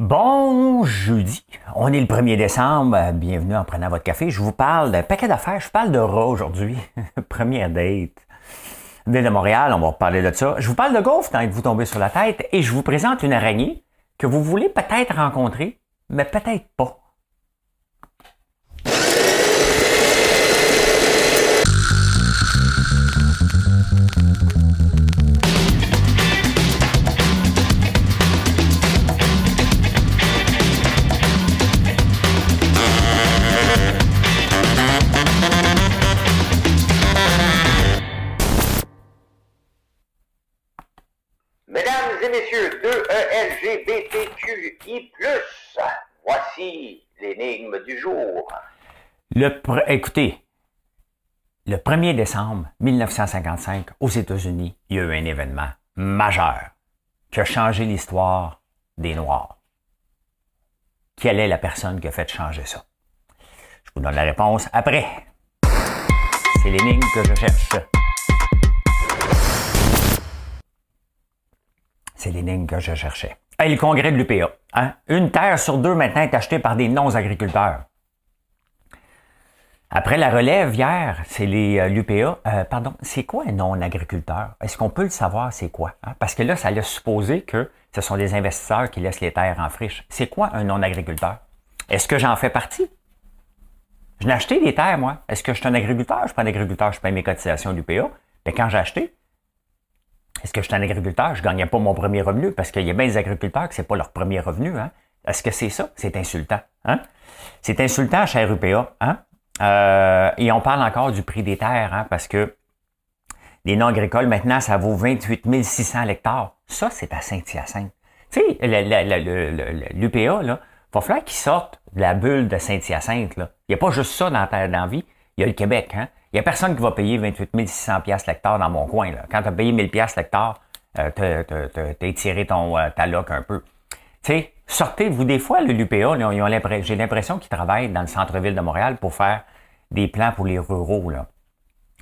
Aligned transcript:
Bon 0.00 0.82
jeudi. 0.82 1.44
On 1.74 1.92
est 1.92 2.00
le 2.00 2.06
1er 2.06 2.38
décembre. 2.38 3.12
Bienvenue 3.12 3.54
en 3.54 3.64
prenant 3.64 3.90
votre 3.90 4.02
café. 4.02 4.30
Je 4.30 4.40
vous 4.40 4.50
parle 4.50 4.92
d'un 4.92 5.02
paquet 5.02 5.28
d'affaires. 5.28 5.60
Je 5.60 5.68
parle 5.68 5.92
de 5.92 5.98
rats 5.98 6.24
aujourd'hui. 6.24 6.78
Première 7.28 7.68
date. 7.68 8.26
Ville 9.06 9.24
de 9.24 9.28
Montréal, 9.28 9.74
on 9.74 9.78
va 9.78 9.88
reparler 9.88 10.22
de 10.22 10.32
ça. 10.32 10.54
Je 10.56 10.68
vous 10.68 10.74
parle 10.74 10.96
de 10.96 11.02
golf 11.02 11.28
tant 11.28 11.46
que 11.46 11.52
vous 11.52 11.60
tombez 11.60 11.84
sur 11.84 11.98
la 11.98 12.08
tête 12.08 12.48
et 12.50 12.62
je 12.62 12.72
vous 12.72 12.82
présente 12.82 13.22
une 13.22 13.34
araignée 13.34 13.84
que 14.16 14.26
vous 14.26 14.42
voulez 14.42 14.70
peut-être 14.70 15.14
rencontrer, 15.14 15.78
mais 16.08 16.24
peut-être 16.24 16.64
pas. 16.78 16.98
LGBTQI+, 44.90 45.12
voici 46.24 47.02
l'énigme 47.20 47.82
du 47.84 47.98
jour. 47.98 48.48
Le 49.34 49.62
écoutez, 49.86 50.44
le 51.66 51.76
1er 51.76 52.16
décembre 52.16 52.68
1955, 52.80 53.90
aux 54.00 54.08
États-Unis, 54.08 54.76
il 54.88 54.96
y 54.96 55.00
a 55.00 55.02
eu 55.04 55.14
un 55.14 55.24
événement 55.24 55.68
majeur 55.94 56.70
qui 57.30 57.40
a 57.40 57.44
changé 57.44 57.84
l'histoire 57.84 58.62
des 58.98 59.14
Noirs. 59.14 59.58
Quelle 61.16 61.38
est 61.38 61.48
la 61.48 61.58
personne 61.58 62.00
qui 62.00 62.08
a 62.08 62.12
fait 62.12 62.28
changer 62.28 62.64
ça? 62.64 62.84
Je 63.84 63.90
vous 63.94 64.00
donne 64.00 64.14
la 64.14 64.22
réponse 64.22 64.68
après. 64.72 65.06
C'est 66.62 66.70
l'énigme 66.70 67.06
que 67.14 67.24
je 67.24 67.34
cherche. 67.34 67.76
C'est 72.16 72.32
l'énigme 72.32 72.66
que 72.66 72.80
je 72.80 72.94
cherchais. 72.94 73.36
Le 73.60 73.76
congrès 73.76 74.10
de 74.10 74.16
l'UPA. 74.16 74.50
Hein? 74.72 74.94
Une 75.06 75.30
terre 75.30 75.58
sur 75.58 75.76
deux 75.78 75.94
maintenant 75.94 76.22
est 76.22 76.34
achetée 76.34 76.58
par 76.58 76.76
des 76.76 76.88
non-agriculteurs. 76.88 77.82
Après 79.90 80.16
la 80.16 80.30
relève 80.30 80.74
hier, 80.74 81.20
c'est 81.26 81.46
les 81.46 81.78
euh, 81.78 81.88
l'UPA. 81.88 82.38
Euh, 82.46 82.64
pardon, 82.64 82.94
c'est 83.02 83.24
quoi 83.24 83.44
un 83.46 83.52
non-agriculteur? 83.52 84.54
Est-ce 84.62 84.78
qu'on 84.78 84.88
peut 84.88 85.02
le 85.02 85.10
savoir, 85.10 85.52
c'est 85.52 85.68
quoi? 85.68 85.94
hein? 86.04 86.14
Parce 86.18 86.34
que 86.34 86.42
là, 86.42 86.56
ça 86.56 86.70
laisse 86.70 86.86
supposer 86.86 87.42
que 87.42 87.70
ce 87.94 88.00
sont 88.00 88.16
des 88.16 88.34
investisseurs 88.34 88.90
qui 88.90 89.00
laissent 89.00 89.20
les 89.20 89.32
terres 89.32 89.58
en 89.58 89.68
friche. 89.68 90.04
C'est 90.08 90.28
quoi 90.28 90.50
un 90.54 90.64
non-agriculteur? 90.64 91.38
Est-ce 91.88 92.08
que 92.08 92.18
j'en 92.18 92.36
fais 92.36 92.50
partie? 92.50 92.90
Je 94.20 94.26
n'ai 94.26 94.32
acheté 94.32 94.60
des 94.60 94.74
terres, 94.74 94.98
moi. 94.98 95.18
Est-ce 95.28 95.42
que 95.42 95.52
je 95.52 95.58
suis 95.58 95.68
un 95.68 95.74
agriculteur? 95.74 96.20
Je 96.22 96.26
suis 96.28 96.34
pas 96.34 96.42
un 96.42 96.46
agriculteur, 96.46 96.92
je 96.92 97.00
paye 97.00 97.12
mes 97.12 97.22
cotisations 97.22 97.70
à 97.70 97.72
l'UPA. 97.72 98.10
Mais 98.46 98.52
quand 98.52 98.68
j'ai 98.68 98.78
acheté, 98.78 99.14
est-ce 100.42 100.52
que 100.52 100.62
je 100.62 100.66
suis 100.66 100.74
un 100.74 100.82
agriculteur? 100.82 101.34
Je 101.34 101.42
gagnais 101.42 101.66
pas 101.66 101.78
mon 101.78 101.94
premier 101.94 102.22
revenu 102.22 102.52
parce 102.52 102.70
qu'il 102.70 102.86
y 102.86 102.90
a 102.90 102.94
bien 102.94 103.06
des 103.06 103.16
agriculteurs 103.16 103.68
que 103.68 103.74
c'est 103.74 103.86
pas 103.86 103.96
leur 103.96 104.10
premier 104.10 104.40
revenu. 104.40 104.78
Hein? 104.78 104.90
Est-ce 105.26 105.42
que 105.42 105.50
c'est 105.50 105.68
ça? 105.68 105.90
C'est 105.96 106.16
insultant. 106.16 106.60
Hein? 106.84 107.00
C'est 107.62 107.80
insultant, 107.80 108.26
cher 108.26 108.50
UPA. 108.50 108.94
Hein? 109.00 109.18
Euh, 109.60 110.30
et 110.38 110.50
on 110.52 110.60
parle 110.60 110.82
encore 110.82 111.12
du 111.12 111.22
prix 111.22 111.42
des 111.42 111.58
terres, 111.58 111.92
hein, 111.92 112.06
parce 112.08 112.26
que 112.26 112.56
les 113.66 113.76
non 113.76 113.88
agricoles, 113.88 114.26
maintenant, 114.26 114.60
ça 114.60 114.78
vaut 114.78 114.94
28 114.94 115.62
600 115.62 116.04
l'hectare. 116.04 116.56
Ça, 116.66 116.88
c'est 116.90 117.12
à 117.12 117.20
Saint-Hyacinthe. 117.20 117.92
Tu 118.30 118.40
sais, 118.40 118.58
l'UPA, 119.92 120.42
là, 120.42 120.60
va 120.92 121.00
falloir 121.00 121.24
qu'ils 121.24 121.36
sortent 121.36 121.80
de 121.92 122.00
la 122.00 122.14
bulle 122.14 122.48
de 122.48 122.56
Saint-Hyacinthe. 122.56 123.34
Il 123.36 123.48
n'y 123.68 123.74
a 123.74 123.78
pas 123.78 123.90
juste 123.90 124.12
ça 124.12 124.30
dans 124.30 124.46
dans 124.50 124.70
la 124.70 124.86
vie. 124.86 125.04
Il 125.36 125.42
y 125.42 125.44
a 125.44 125.46
le 125.46 125.52
Québec. 125.52 125.92
Hein? 125.94 126.08
Il 126.32 126.36
n'y 126.36 126.40
a 126.40 126.42
personne 126.44 126.76
qui 126.76 126.82
va 126.82 126.92
payer 126.92 127.18
28 127.18 127.66
600 127.66 128.00
piastres 128.02 128.30
l'hectare 128.30 128.58
dans 128.58 128.70
mon 128.70 128.86
coin. 128.86 129.10
Là. 129.10 129.24
Quand 129.30 129.42
tu 129.42 129.48
as 129.48 129.52
payé 129.52 129.72
1000 129.72 129.90
piastres 129.90 130.18
l'hectare, 130.18 130.60
euh, 130.98 131.10
t'as- 131.10 132.06
étiré 132.06 132.46
ton, 132.46 132.78
euh, 132.78 132.88
ta 132.94 133.06
loc 133.06 133.30
un 133.30 133.42
peu. 133.42 133.64
Sais, 134.22 134.52
sortez-vous 134.66 135.24
des 135.24 135.38
fois, 135.38 135.60
le 135.60 135.72
l'UPA, 135.72 136.16
j'ai 136.82 136.94
l'impression 136.96 137.38
qu'ils 137.38 137.48
travaillent 137.48 137.88
dans 137.88 138.02
le 138.02 138.06
centre-ville 138.06 138.54
de 138.54 138.60
Montréal 138.60 138.96
pour 138.98 139.14
faire 139.14 139.42
des 139.90 140.06
plans 140.08 140.32
pour 140.32 140.46
les 140.46 140.58
ruraux. 140.58 141.10
Là. 141.10 141.26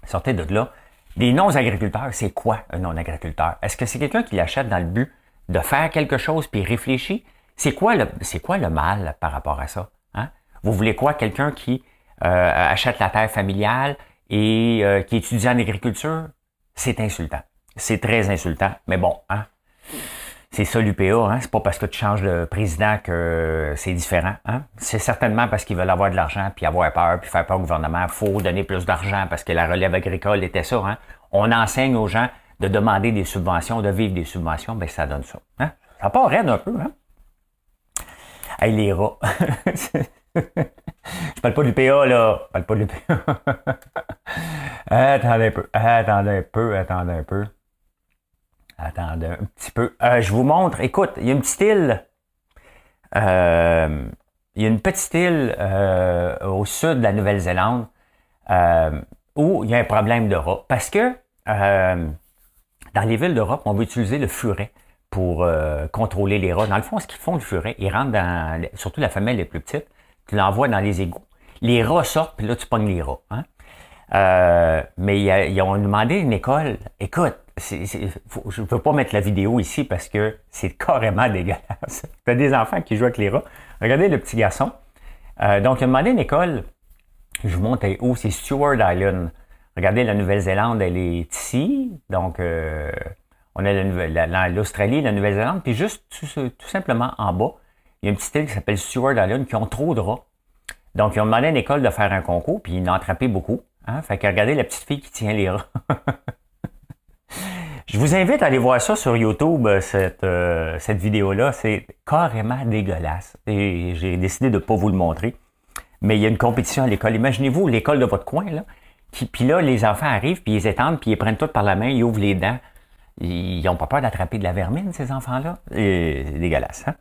Sortez 0.05 0.35
de 0.35 0.53
là. 0.53 0.71
Les 1.17 1.33
non-agriculteurs, 1.33 2.09
c'est 2.13 2.31
quoi 2.31 2.61
un 2.71 2.79
non-agriculteur? 2.79 3.57
Est-ce 3.63 3.77
que 3.77 3.87
c'est 3.87 3.99
quelqu'un 3.99 4.23
qui 4.23 4.37
l'achète 4.37 4.69
dans 4.69 4.79
le 4.79 4.85
but 4.85 5.13
de 5.49 5.59
faire 5.61 5.89
quelque 5.91 6.19
chose 6.19 6.47
puis 6.47 6.63
réfléchit? 6.63 7.25
C'est 7.57 7.73
quoi 7.73 7.97
le, 7.97 8.07
quoi 8.45 8.59
le 8.59 8.69
mal 8.69 9.17
par 9.21 9.33
rapport 9.33 9.59
à 9.59 9.67
ça? 9.67 9.89
Hein? 10.15 10.29
Vous 10.63 10.73
voulez 10.73 10.95
quoi? 10.95 11.15
Quelqu'un 11.15 11.51
qui 11.51 11.83
euh, 12.25 12.71
achète 12.73 12.99
la 12.99 13.11
terre 13.11 13.31
familiale 13.31 13.97
et 14.31 14.81
euh, 14.83 15.03
qui 15.03 15.17
étudie 15.17 15.49
en 15.49 15.59
agriculture? 15.59 16.29
C'est 16.75 17.01
insultant. 17.01 17.41
C'est 17.77 17.99
très 17.99 18.31
insultant. 18.31 18.73
Mais 18.87 18.97
bon, 18.97 19.17
hein? 19.29 19.47
C'est 20.51 20.65
ça 20.65 20.81
l'UPA, 20.81 21.15
hein? 21.15 21.39
C'est 21.41 21.51
pas 21.51 21.61
parce 21.61 21.79
que 21.79 21.87
tu 21.87 21.99
changes 21.99 22.23
de 22.23 22.45
président 22.47 22.99
que 23.03 23.75
c'est 23.77 23.93
différent. 23.93 24.35
Hein? 24.47 24.63
C'est 24.77 24.99
certainement 24.99 25.47
parce 25.47 25.65
qu'ils 25.65 25.77
veulent 25.77 25.91
avoir 25.91 26.11
de 26.11 26.17
l'argent, 26.17 26.51
puis 26.55 26.65
avoir 26.67 26.93
peur, 26.93 27.21
puis 27.21 27.31
faire 27.31 27.47
peur 27.47 27.59
au 27.59 27.61
gouvernement. 27.61 28.09
faut 28.09 28.41
donner 28.41 28.65
plus 28.65 28.87
d'argent 28.87 29.27
parce 29.29 29.45
que 29.45 29.53
la 29.53 29.69
relève 29.69 29.95
agricole 29.95 30.43
était 30.43 30.63
ça. 30.63 30.77
Hein? 30.79 30.99
On 31.33 31.53
enseigne 31.53 31.97
aux 31.97 32.09
gens 32.09 32.29
de 32.61 32.69
demander 32.69 33.13
des 33.13 33.25
subventions, 33.25 33.83
de 33.83 33.91
vivre 33.91 34.15
des 34.15 34.25
subventions, 34.25 34.75
ben 34.75 34.89
ça 34.89 35.07
donne 35.07 35.23
ça. 35.23 35.39
Hein? 35.59 35.73
Ça 36.01 36.11
part 36.11 36.29
raide 36.29 36.49
un 36.49 36.59
peu, 36.59 36.75
hein? 36.81 36.93
Hey, 38.61 38.75
les 38.75 38.93
rats. 38.93 39.19
Je 41.37 41.41
parle 41.41 41.55
pas 41.55 41.63
de 41.63 41.69
l'UPA, 41.69 42.07
là. 42.07 42.43
Je 42.49 42.53
parle 42.53 42.65
pas 42.65 42.75
de 42.75 42.81
l'UPA. 42.81 43.41
attendez 44.87 45.47
un 45.47 45.51
peu. 45.51 45.69
Attendez 45.73 46.31
un 46.31 46.43
peu. 46.43 46.77
Attendez 46.77 47.13
un 47.13 47.23
peu. 47.23 47.45
Attendez 48.79 49.27
un 49.27 49.45
petit 49.57 49.71
peu. 49.73 49.97
Euh, 50.03 50.21
je 50.21 50.33
vous 50.33 50.43
montre. 50.45 50.81
Écoute, 50.81 51.11
il 51.19 51.27
y 51.27 51.31
a 51.31 51.33
une 51.33 51.41
petite 51.41 51.61
île. 51.61 52.05
euh, 53.17 54.09
il 54.55 54.63
y 54.63 54.65
a 54.67 54.69
une 54.69 54.81
petite 54.81 55.15
île 55.15 55.55
euh, 55.59 56.37
au 56.47 56.65
sud 56.65 56.99
de 56.99 57.03
la 57.03 57.13
Nouvelle-Zélande 57.13 57.87
où 59.37 59.63
il 59.65 59.71
y 59.71 59.75
a 59.75 59.79
un 59.79 59.85
problème 59.85 60.29
de 60.29 60.37
rats. 60.37 60.65
Parce 60.69 60.91
que 60.91 61.13
dans 61.47 63.03
les 63.05 63.17
villes 63.17 63.35
d'Europe, 63.35 63.63
on 63.67 63.75
veut 63.75 63.85
utiliser 63.85 64.19
le 64.19 64.27
furet 64.27 64.73
pour 65.11 65.47
contrôler 65.93 66.39
les 66.39 66.53
rats. 66.53 66.67
Dans 66.67 66.77
le 66.77 66.83
fond, 66.83 66.99
ce 66.99 67.07
qu'ils 67.07 67.21
font, 67.21 67.35
le 67.35 67.41
furet, 67.41 67.75
ils 67.79 67.91
rentrent 67.91 68.13
dans, 68.13 68.67
surtout 68.75 69.01
la 69.01 69.09
femelle 69.09 69.37
les 69.37 69.45
plus 69.45 69.61
petites, 69.61 69.87
tu 70.29 70.37
l'envoies 70.37 70.69
dans 70.69 70.79
les 70.79 71.01
égouts. 71.01 71.25
Les 71.61 71.83
rats 71.83 72.05
sortent, 72.05 72.37
puis 72.37 72.47
là, 72.47 72.55
tu 72.55 72.67
pognes 72.67 72.87
les 72.87 73.03
rats. 73.03 73.21
Hein? 73.31 73.45
Euh, 74.15 74.83
mais 74.97 75.21
ils 75.51 75.63
ont 75.63 75.77
demandé 75.77 76.17
une 76.17 76.33
école, 76.33 76.79
écoute, 77.01 77.37
je 77.59 78.61
ne 78.61 78.67
peux 78.67 78.79
pas 78.79 78.93
mettre 78.93 79.15
la 79.15 79.21
vidéo 79.21 79.59
ici 79.61 79.85
parce 79.85 80.09
que 80.09 80.39
c'est 80.51 80.71
carrément 80.71 81.29
dégueulasse. 81.33 82.07
Tu 82.25 82.31
as 82.31 82.35
des 82.35 82.55
enfants 82.55 82.81
qui 82.83 82.97
jouent 82.97 83.05
avec 83.05 83.19
les 83.19 83.29
rats. 83.29 83.43
Regardez 83.81 84.09
le 84.09 84.19
petit 84.19 84.37
garçon. 84.37 84.73
Euh, 85.43 85.61
donc, 85.61 85.81
il 85.81 85.85
a 85.85 85.87
demandé 85.87 86.11
une 86.11 86.19
école, 86.19 86.65
je 87.45 87.57
vous 87.57 87.63
montre 87.63 87.87
où, 88.01 88.17
c'est 88.17 88.31
Stewart 88.31 88.77
Island. 88.77 89.31
Regardez, 89.77 90.05
la 90.05 90.15
Nouvelle-Zélande, 90.15 90.83
elle 90.83 90.97
est 90.97 91.33
ici. 91.33 91.93
Donc, 92.11 92.41
euh, 92.41 92.91
on 93.55 93.65
a 93.65 94.49
l'Australie, 94.49 95.03
la 95.03 95.13
Nouvelle-Zélande, 95.13 95.63
puis 95.63 95.75
juste 95.75 96.05
tout 96.11 96.69
simplement 96.69 97.13
en 97.19 97.33
bas, 97.33 97.55
il 98.03 98.07
y 98.07 98.09
a 98.09 98.11
une 98.11 98.17
petite 98.17 98.35
île 98.35 98.47
qui 98.47 98.53
s'appelle 98.53 98.79
Stewart 98.79 99.13
Island 99.13 99.47
qui 99.47 99.55
ont 99.57 99.67
trop 99.67 99.95
de 99.95 100.01
rats. 100.01 100.25
Donc, 100.95 101.15
ils 101.17 101.21
ont 101.21 101.27
demandé 101.27 101.47
à 101.47 101.51
une 101.51 101.57
école 101.57 101.83
de 101.83 101.91
faire 101.91 102.13
un 102.13 102.23
concours, 102.23 102.63
puis 102.63 102.75
ils 102.75 102.89
ont 102.89 102.93
attrapé 102.93 103.29
beaucoup. 103.29 103.61
Hein? 103.87 104.03
Fait 104.03 104.19
que 104.19 104.27
regardez 104.27 104.55
la 104.55 104.65
petite 104.65 104.85
fille 104.85 105.01
qui 105.01 105.11
tient 105.11 105.33
les 105.33 105.51
rats. 105.51 105.67
Je 107.87 107.99
vous 107.99 108.15
invite 108.15 108.43
à 108.43 108.47
aller 108.47 108.59
voir 108.59 108.81
ça 108.83 108.97
sur 108.97 109.17
YouTube, 109.17 109.67
euh, 109.67 109.81
cette, 109.81 110.23
euh, 110.23 110.77
cette 110.79 110.99
vidéo-là. 110.99 111.53
C'est 111.53 111.87
carrément 112.07 112.63
dégueulasse. 112.67 113.39
Et 113.47 113.95
j'ai 113.95 114.19
décidé 114.19 114.51
de 114.51 114.57
ne 114.57 114.63
pas 114.63 114.75
vous 114.75 114.91
le 114.91 114.97
montrer. 114.97 115.35
Mais 116.03 116.17
il 116.17 116.21
y 116.21 116.27
a 116.27 116.29
une 116.29 116.37
compétition 116.37 116.85
à 116.85 116.87
l'école. 116.87 117.15
Imaginez-vous 117.15 117.67
l'école 117.67 117.99
de 117.99 118.05
votre 118.05 118.27
coin, 118.27 118.45
là. 118.45 118.65
Puis 119.33 119.47
là, 119.47 119.63
les 119.63 119.87
enfants 119.87 120.07
arrivent, 120.07 120.43
puis 120.43 120.55
ils 120.55 120.67
étendent, 120.67 121.01
puis 121.01 121.13
ils 121.13 121.17
prennent 121.17 121.39
tout 121.39 121.49
par 121.49 121.63
la 121.63 121.77
main, 121.77 121.89
ils 121.89 122.03
ouvrent 122.03 122.21
les 122.21 122.35
dents. 122.35 122.59
Ils 123.23 123.63
n'ont 123.63 123.77
pas 123.77 123.87
peur 123.87 124.03
d'attraper 124.03 124.39
de 124.39 124.45
la 124.45 124.53
vermine, 124.53 124.93
ces 124.93 125.11
enfants-là. 125.11 125.59
C'est 125.73 126.39
dégueulasse, 126.39 126.85
hein? 126.87 126.95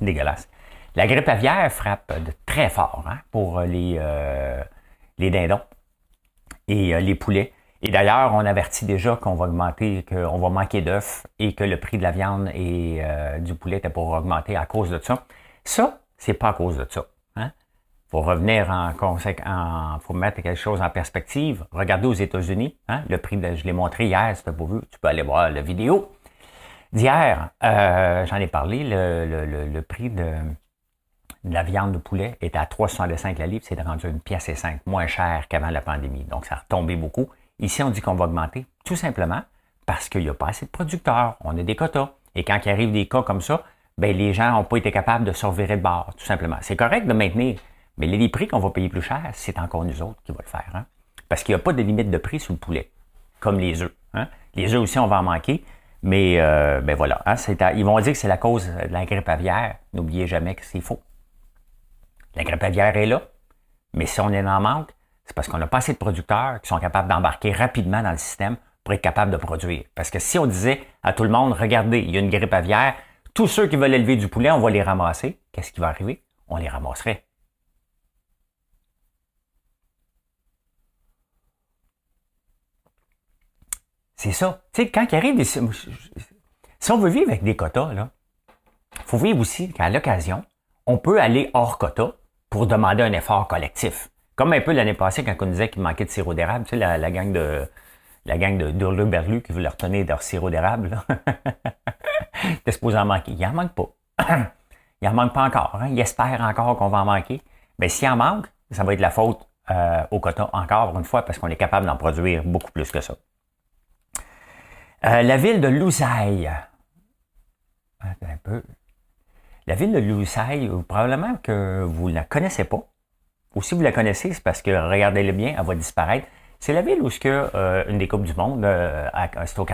Dégueulasse. 0.00 0.48
La 0.94 1.06
grippe 1.06 1.28
aviaire 1.28 1.70
frappe 1.72 2.12
de 2.20 2.32
très 2.44 2.68
fort 2.68 3.04
hein, 3.08 3.18
pour 3.30 3.60
les, 3.60 3.96
euh, 3.98 4.62
les 5.18 5.30
dindons 5.30 5.60
et 6.68 6.94
euh, 6.94 7.00
les 7.00 7.14
poulets. 7.14 7.52
Et 7.80 7.90
d'ailleurs, 7.90 8.32
on 8.34 8.44
avertit 8.44 8.84
déjà 8.84 9.16
qu'on 9.16 9.34
va 9.34 9.46
augmenter, 9.46 10.04
qu'on 10.04 10.38
va 10.38 10.48
manquer 10.50 10.82
d'œufs 10.82 11.26
et 11.38 11.54
que 11.54 11.64
le 11.64 11.80
prix 11.80 11.98
de 11.98 12.02
la 12.02 12.12
viande 12.12 12.48
et 12.54 13.00
euh, 13.02 13.38
du 13.38 13.54
poulet 13.54 13.78
était 13.78 13.90
pour 13.90 14.08
augmenter 14.08 14.54
à 14.54 14.66
cause 14.66 14.90
de 14.90 15.00
ça. 15.02 15.24
Ça, 15.64 16.00
c'est 16.16 16.34
pas 16.34 16.50
à 16.50 16.52
cause 16.52 16.76
de 16.76 16.86
ça. 16.88 17.06
Hein? 17.36 17.50
Faut 18.08 18.20
revenir 18.20 18.70
en 18.70 18.92
conséquence, 18.92 20.02
faut 20.02 20.12
mettre 20.12 20.42
quelque 20.42 20.60
chose 20.60 20.80
en 20.82 20.90
perspective. 20.90 21.64
Regardez 21.72 22.06
aux 22.06 22.12
États-Unis, 22.12 22.76
hein, 22.88 23.02
le 23.08 23.18
prix 23.18 23.36
de, 23.36 23.56
je 23.56 23.64
l'ai 23.64 23.72
montré 23.72 24.06
hier, 24.06 24.36
si 24.36 24.44
tu 24.44 24.52
pas 24.52 24.64
vu, 24.64 24.80
tu 24.90 24.98
peux 25.00 25.08
aller 25.08 25.22
voir 25.22 25.50
la 25.50 25.62
vidéo. 25.62 26.12
D'hier, 26.92 27.50
euh, 27.64 28.26
j'en 28.26 28.36
ai 28.36 28.46
parlé, 28.46 28.84
le, 28.84 29.80
prix 29.80 30.10
de, 30.10 30.30
la 31.44 31.62
viande 31.62 31.92
de 31.92 31.98
poulet 31.98 32.36
était 32.40 32.58
à 32.58 32.66
365 32.66 33.38
la 33.38 33.46
livre, 33.46 33.64
c'est 33.66 33.80
rendu 33.80 34.08
une 34.08 34.20
pièce 34.20 34.48
et 34.48 34.54
5, 34.54 34.80
moins 34.86 35.06
cher 35.06 35.48
qu'avant 35.48 35.70
la 35.70 35.80
pandémie. 35.80 36.24
Donc, 36.24 36.44
ça 36.44 36.56
a 36.56 36.58
retombé 36.58 36.96
beaucoup. 36.96 37.28
Ici, 37.58 37.82
on 37.82 37.90
dit 37.90 38.00
qu'on 38.00 38.14
va 38.14 38.26
augmenter, 38.26 38.66
tout 38.84 38.96
simplement 38.96 39.42
parce 39.86 40.08
qu'il 40.08 40.22
n'y 40.22 40.28
a 40.28 40.34
pas 40.34 40.48
assez 40.48 40.66
de 40.66 40.70
producteurs. 40.70 41.36
On 41.40 41.56
a 41.58 41.62
des 41.62 41.76
quotas. 41.76 42.10
Et 42.34 42.44
quand 42.44 42.60
il 42.64 42.70
arrive 42.70 42.92
des 42.92 43.08
cas 43.08 43.22
comme 43.22 43.40
ça, 43.40 43.62
ben, 43.98 44.16
les 44.16 44.32
gens 44.32 44.52
n'ont 44.52 44.64
pas 44.64 44.76
été 44.76 44.90
capables 44.90 45.24
de 45.24 45.32
surveiller 45.32 45.76
de 45.76 45.82
bord, 45.82 46.14
tout 46.16 46.24
simplement. 46.24 46.56
C'est 46.60 46.76
correct 46.76 47.06
de 47.06 47.12
maintenir, 47.12 47.58
mais 47.98 48.06
les 48.06 48.28
prix 48.28 48.48
qu'on 48.48 48.58
va 48.58 48.70
payer 48.70 48.88
plus 48.88 49.02
cher, 49.02 49.22
c'est 49.32 49.58
encore 49.58 49.84
nous 49.84 50.02
autres 50.02 50.22
qui 50.24 50.32
va 50.32 50.38
le 50.42 50.48
faire. 50.48 50.70
Hein? 50.74 50.86
Parce 51.28 51.42
qu'il 51.42 51.54
n'y 51.54 51.60
a 51.60 51.62
pas 51.62 51.72
de 51.72 51.82
limite 51.82 52.10
de 52.10 52.18
prix 52.18 52.40
sur 52.40 52.52
le 52.52 52.58
poulet, 52.58 52.90
comme 53.40 53.58
les 53.58 53.82
œufs. 53.82 53.92
Hein? 54.14 54.28
Les 54.54 54.74
œufs 54.74 54.80
aussi, 54.80 54.98
on 54.98 55.06
va 55.06 55.18
en 55.20 55.22
manquer. 55.22 55.64
Mais 56.02 56.40
euh, 56.40 56.80
ben 56.80 56.96
voilà, 56.96 57.22
hein, 57.26 57.36
ils 57.76 57.84
vont 57.84 57.98
dire 58.00 58.12
que 58.12 58.18
c'est 58.18 58.28
la 58.28 58.36
cause 58.36 58.66
de 58.66 58.92
la 58.92 59.04
grippe 59.04 59.28
aviaire. 59.28 59.76
N'oubliez 59.92 60.26
jamais 60.26 60.54
que 60.54 60.64
c'est 60.64 60.80
faux. 60.80 61.00
La 62.34 62.44
grippe 62.44 62.62
aviaire 62.62 62.96
est 62.96 63.06
là, 63.06 63.22
mais 63.94 64.06
si 64.06 64.20
on 64.20 64.32
en 64.32 64.60
manque, 64.60 64.90
c'est 65.24 65.34
parce 65.34 65.48
qu'on 65.48 65.58
n'a 65.58 65.66
pas 65.66 65.78
assez 65.78 65.92
de 65.92 65.98
producteurs 65.98 66.60
qui 66.60 66.68
sont 66.68 66.78
capables 66.78 67.08
d'embarquer 67.08 67.52
rapidement 67.52 68.02
dans 68.02 68.10
le 68.10 68.18
système 68.18 68.56
pour 68.82 68.94
être 68.94 69.00
capables 69.02 69.30
de 69.30 69.36
produire. 69.36 69.84
Parce 69.94 70.10
que 70.10 70.18
si 70.18 70.38
on 70.38 70.46
disait 70.46 70.82
à 71.02 71.12
tout 71.12 71.22
le 71.22 71.28
monde, 71.28 71.52
regardez, 71.52 72.00
il 72.00 72.10
y 72.10 72.16
a 72.16 72.20
une 72.20 72.30
grippe 72.30 72.52
aviaire, 72.54 72.94
tous 73.34 73.46
ceux 73.46 73.68
qui 73.68 73.76
veulent 73.76 73.94
élever 73.94 74.16
du 74.16 74.28
poulet, 74.28 74.50
on 74.50 74.58
va 74.58 74.70
les 74.70 74.82
ramasser, 74.82 75.38
qu'est-ce 75.52 75.72
qui 75.72 75.80
va 75.80 75.88
arriver? 75.88 76.22
On 76.48 76.56
les 76.56 76.68
ramasserait. 76.68 77.24
C'est 84.22 84.30
ça. 84.30 84.60
Tu 84.72 84.82
sais, 84.82 84.88
quand 84.88 85.04
il 85.10 85.16
arrive 85.16 85.34
des... 85.34 85.44
Si 85.44 85.58
on 86.92 86.98
veut 86.98 87.10
vivre 87.10 87.28
avec 87.28 87.42
des 87.42 87.56
quotas, 87.56 87.92
là, 87.92 88.10
faut 89.04 89.18
vivre 89.18 89.40
aussi 89.40 89.72
qu'à 89.72 89.90
l'occasion, 89.90 90.44
on 90.86 90.96
peut 90.96 91.20
aller 91.20 91.50
hors 91.54 91.76
quota 91.76 92.12
pour 92.48 92.68
demander 92.68 93.02
un 93.02 93.12
effort 93.14 93.48
collectif. 93.48 94.10
Comme 94.36 94.52
un 94.52 94.60
peu 94.60 94.70
l'année 94.70 94.94
passée 94.94 95.24
quand 95.24 95.34
on 95.40 95.46
disait 95.46 95.70
qu'il 95.70 95.82
manquait 95.82 96.04
de 96.04 96.10
sirop 96.10 96.34
d'érable, 96.34 96.66
tu 96.66 96.70
sais, 96.70 96.76
la, 96.76 97.10
gang 97.10 97.32
de 97.32 97.68
la 98.24 98.38
gang 98.38 98.56
de 98.56 99.04
Berlu 99.04 99.42
qui 99.42 99.50
voulait 99.50 99.66
retenir 99.66 100.06
leur 100.06 100.22
sirop 100.22 100.50
d'érable. 100.50 101.00
T'es 102.64 102.70
supposé 102.70 102.98
en 102.98 103.06
manquer. 103.06 103.32
Il 103.32 103.44
en 103.44 103.52
manque 103.52 103.74
pas. 103.74 103.88
il 105.02 105.08
en 105.08 105.14
manque 105.14 105.32
pas 105.32 105.42
encore. 105.42 105.80
Hein? 105.82 105.88
Il 105.90 105.98
espère 105.98 106.40
encore 106.42 106.76
qu'on 106.76 106.90
va 106.90 106.98
en 106.98 107.06
manquer. 107.06 107.42
Mais 107.80 107.88
s'il 107.88 108.08
en 108.08 108.14
manque, 108.14 108.46
ça 108.70 108.84
va 108.84 108.94
être 108.94 109.00
la 109.00 109.10
faute 109.10 109.48
euh, 109.72 110.04
au 110.12 110.20
quota 110.20 110.48
encore 110.52 110.96
une 110.96 111.02
fois 111.02 111.22
parce 111.24 111.40
qu'on 111.40 111.48
est 111.48 111.56
capable 111.56 111.86
d'en 111.86 111.96
produire 111.96 112.44
beaucoup 112.44 112.70
plus 112.70 112.88
que 112.92 113.00
ça. 113.00 113.16
Euh, 115.04 115.22
la 115.22 115.36
ville 115.36 115.60
de 115.60 115.66
Lousaille. 115.66 116.48
Un 118.00 118.36
peu. 118.42 118.62
La 119.66 119.74
ville 119.74 119.92
de 119.92 119.98
Lousaille, 119.98 120.70
probablement 120.86 121.36
que 121.36 121.82
vous 121.82 122.08
ne 122.08 122.14
la 122.14 122.24
connaissez 122.24 122.64
pas. 122.64 122.86
Ou 123.56 123.62
si 123.62 123.74
vous 123.74 123.82
la 123.82 123.90
connaissez, 123.90 124.32
c'est 124.32 124.42
parce 124.42 124.62
que, 124.62 124.70
regardez-le 124.70 125.32
bien, 125.32 125.56
elle 125.58 125.64
va 125.64 125.74
disparaître. 125.74 126.28
C'est 126.60 126.72
la 126.72 126.82
ville 126.82 127.02
où 127.02 127.08
y 127.08 127.28
a 127.28 127.84
une 127.88 127.98
des 127.98 128.06
Coupes 128.06 128.22
du 128.22 128.34
Monde, 128.34 128.64
euh, 128.64 129.08
c'est 129.46 129.58
au. 129.58 129.66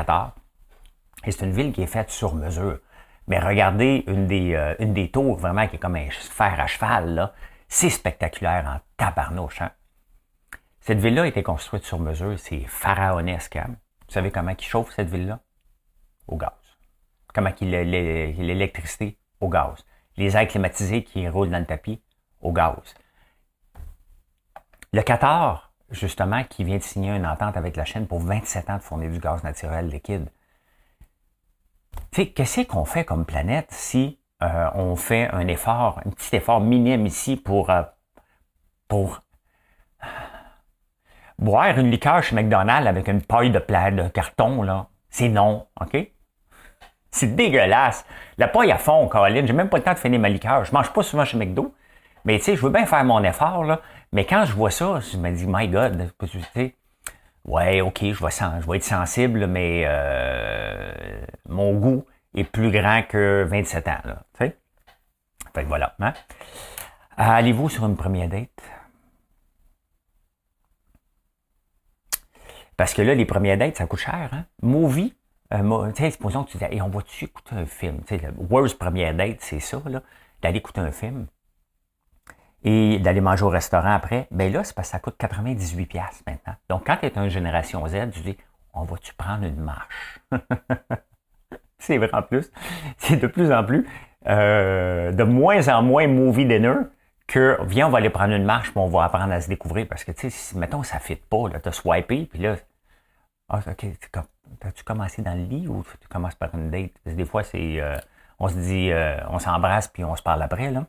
Et 1.24 1.30
c'est 1.30 1.44
une 1.44 1.52
ville 1.52 1.72
qui 1.72 1.82
est 1.82 1.86
faite 1.86 2.10
sur 2.10 2.34
mesure. 2.34 2.78
Mais 3.26 3.38
regardez 3.38 4.04
une 4.06 4.26
des, 4.26 4.54
euh, 4.54 4.74
une 4.78 4.94
des 4.94 5.10
tours 5.10 5.36
vraiment 5.36 5.68
qui 5.68 5.76
est 5.76 5.78
comme 5.78 5.96
un 5.96 6.08
fer 6.10 6.58
à 6.58 6.66
cheval, 6.66 7.14
là. 7.14 7.34
C'est 7.68 7.90
spectaculaire 7.90 8.64
en 8.66 8.80
tabarnouche, 8.96 9.60
hein? 9.60 9.72
Cette 10.80 11.00
ville-là 11.00 11.24
a 11.24 11.26
été 11.26 11.42
construite 11.42 11.84
sur 11.84 11.98
mesure. 11.98 12.38
C'est 12.38 12.64
pharaonesque, 12.66 13.56
hein? 13.56 13.76
Vous 14.08 14.14
savez 14.14 14.30
comment 14.30 14.54
il 14.58 14.64
chauffe 14.64 14.92
cette 14.94 15.10
ville-là? 15.10 15.40
Au 16.26 16.36
gaz. 16.36 16.50
Comment 17.34 17.52
il 17.60 17.70
l'électricité? 17.70 19.18
Au 19.40 19.48
gaz. 19.48 19.84
Les 20.16 20.36
airs 20.36 20.48
climatisés 20.48 21.04
qui 21.04 21.28
roulent 21.28 21.50
dans 21.50 21.58
le 21.58 21.66
tapis? 21.66 22.02
Au 22.40 22.52
gaz. 22.52 22.94
Le 24.92 25.02
Qatar, 25.02 25.72
justement, 25.90 26.42
qui 26.44 26.64
vient 26.64 26.78
de 26.78 26.82
signer 26.82 27.10
une 27.10 27.26
entente 27.26 27.56
avec 27.56 27.76
la 27.76 27.84
Chine 27.84 28.06
pour 28.06 28.20
27 28.20 28.70
ans 28.70 28.78
de 28.78 28.82
fournir 28.82 29.10
du 29.10 29.18
gaz 29.18 29.42
naturel 29.44 29.88
liquide. 29.88 30.30
Qu'est-ce 32.12 32.62
qu'on 32.62 32.86
fait 32.86 33.04
comme 33.04 33.26
planète 33.26 33.70
si 33.70 34.18
euh, 34.42 34.70
on 34.74 34.96
fait 34.96 35.28
un 35.32 35.46
effort, 35.48 36.00
un 36.04 36.10
petit 36.10 36.36
effort 36.36 36.60
minime 36.60 37.06
ici 37.06 37.36
pour, 37.36 37.70
euh, 37.70 37.82
pour 38.88 39.20
boire 41.38 41.78
une 41.78 41.90
liqueur 41.90 42.22
chez 42.22 42.34
McDonald's 42.34 42.86
avec 42.86 43.08
une 43.08 43.22
paille 43.22 43.50
de, 43.50 43.58
plat, 43.58 43.90
de 43.90 44.08
carton, 44.08 44.62
là, 44.62 44.86
c'est 45.10 45.28
non, 45.28 45.66
OK? 45.80 45.96
C'est 47.10 47.34
dégueulasse. 47.34 48.04
La 48.36 48.48
paille 48.48 48.70
à 48.70 48.78
fond, 48.78 49.08
Caroline, 49.08 49.46
j'ai 49.46 49.52
même 49.52 49.68
pas 49.68 49.78
le 49.78 49.82
temps 49.82 49.94
de 49.94 49.98
finir 49.98 50.20
ma 50.20 50.28
liqueur. 50.28 50.64
Je 50.64 50.72
mange 50.72 50.92
pas 50.92 51.02
souvent 51.02 51.24
chez 51.24 51.38
McDo. 51.38 51.74
Mais 52.24 52.38
tu 52.38 52.44
sais, 52.44 52.56
je 52.56 52.62
veux 52.62 52.70
bien 52.70 52.84
faire 52.84 53.04
mon 53.04 53.22
effort, 53.24 53.64
là. 53.64 53.80
Mais 54.12 54.24
quand 54.26 54.44
je 54.44 54.52
vois 54.52 54.70
ça, 54.70 55.00
je 55.00 55.16
me 55.16 55.30
dis, 55.30 55.46
my 55.48 55.68
God, 55.68 56.12
tu 56.20 56.40
sais, 56.54 56.74
ouais, 57.44 57.80
ok, 57.80 57.98
je 58.02 58.24
vais, 58.24 58.30
je 58.60 58.70
vais 58.70 58.76
être 58.76 58.84
sensible, 58.84 59.46
mais 59.46 59.84
euh, 59.86 60.92
mon 61.48 61.72
goût 61.74 62.04
est 62.34 62.44
plus 62.44 62.70
grand 62.70 63.02
que 63.02 63.44
27 63.48 63.88
ans, 63.88 63.98
là. 64.04 64.22
Tu 64.38 64.44
sais? 64.46 64.56
Fait 65.54 65.62
que 65.62 65.68
voilà. 65.68 65.94
Hein? 66.00 66.12
Allez-vous 67.16 67.68
sur 67.68 67.86
une 67.86 67.96
première 67.96 68.28
date? 68.28 68.77
Parce 72.78 72.94
que 72.94 73.02
là, 73.02 73.14
les 73.14 73.26
premières 73.26 73.58
dates, 73.58 73.76
ça 73.76 73.86
coûte 73.86 73.98
cher. 73.98 74.30
Hein? 74.32 74.44
Movie, 74.62 75.12
euh, 75.52 75.92
sais, 75.94 76.12
supposons 76.12 76.44
que 76.44 76.52
tu 76.52 76.58
dis, 76.58 76.80
on 76.80 76.88
va-tu 76.88 77.24
écouter 77.24 77.56
un 77.56 77.66
film? 77.66 78.00
Tu 78.06 78.16
sais, 78.16 78.24
le 78.24 78.32
worst 78.48 78.78
première 78.78 79.12
date, 79.14 79.38
c'est 79.40 79.58
ça, 79.58 79.82
là, 79.86 80.00
d'aller 80.40 80.58
écouter 80.58 80.80
un 80.80 80.92
film 80.92 81.26
et 82.62 83.00
d'aller 83.00 83.20
manger 83.20 83.44
au 83.44 83.48
restaurant 83.48 83.92
après. 83.92 84.28
Ben 84.30 84.52
là, 84.52 84.62
c'est 84.62 84.74
parce 84.76 84.88
que 84.88 84.92
ça 84.92 85.00
coûte 85.00 85.16
98$ 85.18 86.22
maintenant. 86.24 86.54
Donc, 86.68 86.86
quand 86.86 86.96
tu 86.98 87.06
es 87.06 87.12
une 87.16 87.28
génération 87.28 87.84
Z, 87.88 88.10
tu 88.12 88.20
dis, 88.20 88.36
on 88.72 88.84
va-tu 88.84 89.12
prendre 89.14 89.44
une 89.44 89.60
marche? 89.60 90.20
c'est 91.78 91.98
vrai 91.98 92.10
en 92.12 92.22
plus. 92.22 92.48
C'est 92.96 93.16
de 93.16 93.26
plus 93.26 93.50
en 93.50 93.64
plus, 93.64 93.88
euh, 94.28 95.10
de 95.10 95.24
moins 95.24 95.66
en 95.68 95.82
moins 95.82 96.06
movie 96.06 96.46
dinner 96.46 96.76
que 97.26 97.58
viens, 97.66 97.88
on 97.88 97.90
va 97.90 97.98
aller 97.98 98.10
prendre 98.10 98.34
une 98.34 98.44
marche, 98.44 98.70
puis 98.70 98.78
on 98.78 98.88
va 98.88 99.04
apprendre 99.04 99.32
à 99.32 99.40
se 99.40 99.48
découvrir. 99.48 99.86
Parce 99.88 100.04
que, 100.04 100.12
tu 100.12 100.30
sais, 100.30 100.56
mettons, 100.56 100.84
ça 100.84 100.96
ne 100.96 101.00
fit 101.00 101.16
pas, 101.16 101.48
là, 101.48 101.58
as 101.64 101.72
swipé, 101.72 102.24
puis 102.24 102.38
là, 102.40 102.56
ah, 103.48 103.60
OK, 103.66 103.86
as-tu 104.62 104.84
commencé 104.84 105.22
dans 105.22 105.34
le 105.34 105.44
lit 105.44 105.68
ou 105.68 105.84
tu 106.00 106.08
commences 106.08 106.34
par 106.34 106.54
une 106.54 106.70
date? 106.70 106.92
Parce 107.04 107.14
que 107.14 107.18
des 107.18 107.24
fois, 107.24 107.42
c'est, 107.42 107.80
euh, 107.80 107.96
on 108.38 108.48
se 108.48 108.54
dit, 108.54 108.90
euh, 108.90 109.18
on 109.28 109.38
s'embrasse, 109.38 109.88
puis 109.88 110.04
on 110.04 110.16
se 110.16 110.22
parle 110.22 110.42
après, 110.42 110.70
là. 110.70 110.86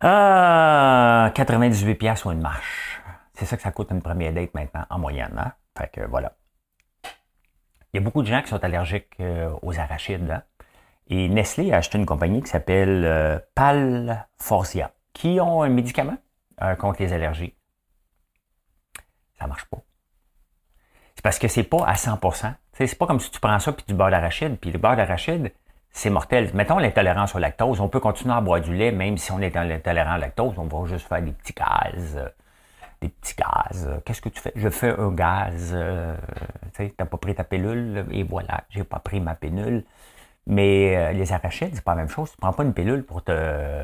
Ah, 0.00 1.30
98 1.34 1.94
pièces 1.94 2.24
ou 2.24 2.32
une 2.32 2.40
marche. 2.40 3.00
C'est 3.34 3.46
ça 3.46 3.56
que 3.56 3.62
ça 3.62 3.72
coûte 3.72 3.90
une 3.90 4.02
première 4.02 4.32
date 4.32 4.54
maintenant, 4.54 4.84
en 4.90 4.98
moyenne, 4.98 5.34
hein? 5.38 5.52
Fait 5.76 5.88
que, 5.88 6.06
voilà. 6.06 6.32
Il 7.92 7.98
y 7.98 7.98
a 7.98 8.00
beaucoup 8.00 8.22
de 8.22 8.26
gens 8.26 8.42
qui 8.42 8.48
sont 8.48 8.62
allergiques 8.64 9.14
euh, 9.20 9.50
aux 9.62 9.78
arachides, 9.78 10.30
hein? 10.30 10.42
Et 11.08 11.28
Nestlé 11.28 11.72
a 11.72 11.78
acheté 11.78 11.98
une 11.98 12.06
compagnie 12.06 12.42
qui 12.42 12.48
s'appelle 12.48 13.04
euh, 13.04 13.38
Palforcia, 13.54 14.92
qui 15.12 15.40
ont 15.40 15.62
un 15.62 15.68
médicament 15.68 16.16
euh, 16.62 16.74
contre 16.74 17.02
les 17.02 17.12
allergies. 17.12 17.54
Ça 19.38 19.46
marche 19.46 19.66
pas. 19.66 19.82
Parce 21.22 21.38
que 21.38 21.48
c'est 21.48 21.62
pas 21.62 21.84
à 21.86 21.94
100%. 21.94 22.54
C'est 22.72 22.98
pas 22.98 23.06
comme 23.06 23.20
si 23.20 23.30
tu 23.30 23.40
prends 23.40 23.58
ça 23.58 23.72
puis 23.72 23.84
du 23.86 23.94
beurre 23.94 24.10
d'arachide, 24.10 24.56
puis 24.58 24.72
le 24.72 24.78
beurre 24.78 24.96
d'arachide, 24.96 25.52
c'est 25.90 26.10
mortel. 26.10 26.50
Mettons 26.54 26.78
l'intolérance 26.78 27.34
au 27.34 27.38
lactose, 27.38 27.80
on 27.80 27.88
peut 27.88 28.00
continuer 28.00 28.34
à 28.34 28.40
boire 28.40 28.60
du 28.60 28.74
lait 28.74 28.92
même 28.92 29.18
si 29.18 29.30
on 29.30 29.40
est 29.40 29.56
intolérant 29.56 30.16
au 30.16 30.20
lactose, 30.20 30.54
on 30.58 30.64
va 30.64 30.88
juste 30.88 31.06
faire 31.06 31.22
des 31.22 31.32
petits 31.32 31.52
gaz. 31.52 32.16
Euh, 32.16 32.28
des 33.00 33.08
petits 33.08 33.34
gaz. 33.36 33.88
Qu'est-ce 34.04 34.20
que 34.20 34.28
tu 34.28 34.40
fais? 34.40 34.52
Je 34.54 34.68
fais 34.68 34.90
un 34.98 35.12
gaz. 35.12 35.76
tu 36.74 36.84
sais, 36.86 36.94
t'as 36.96 37.04
pas 37.04 37.16
pris 37.18 37.34
ta 37.34 37.44
pilule, 37.44 38.06
et 38.10 38.22
voilà, 38.22 38.62
j'ai 38.70 38.84
pas 38.84 39.00
pris 39.00 39.20
ma 39.20 39.34
pilule. 39.34 39.84
Mais 40.46 40.96
euh, 40.96 41.12
les 41.12 41.32
arachides, 41.32 41.70
c'est 41.74 41.84
pas 41.84 41.92
la 41.92 42.02
même 42.02 42.08
chose. 42.08 42.30
Tu 42.32 42.36
prends 42.38 42.52
pas 42.52 42.64
une 42.64 42.74
pilule 42.74 43.04
pour 43.04 43.22
te 43.22 43.32
euh, 43.32 43.82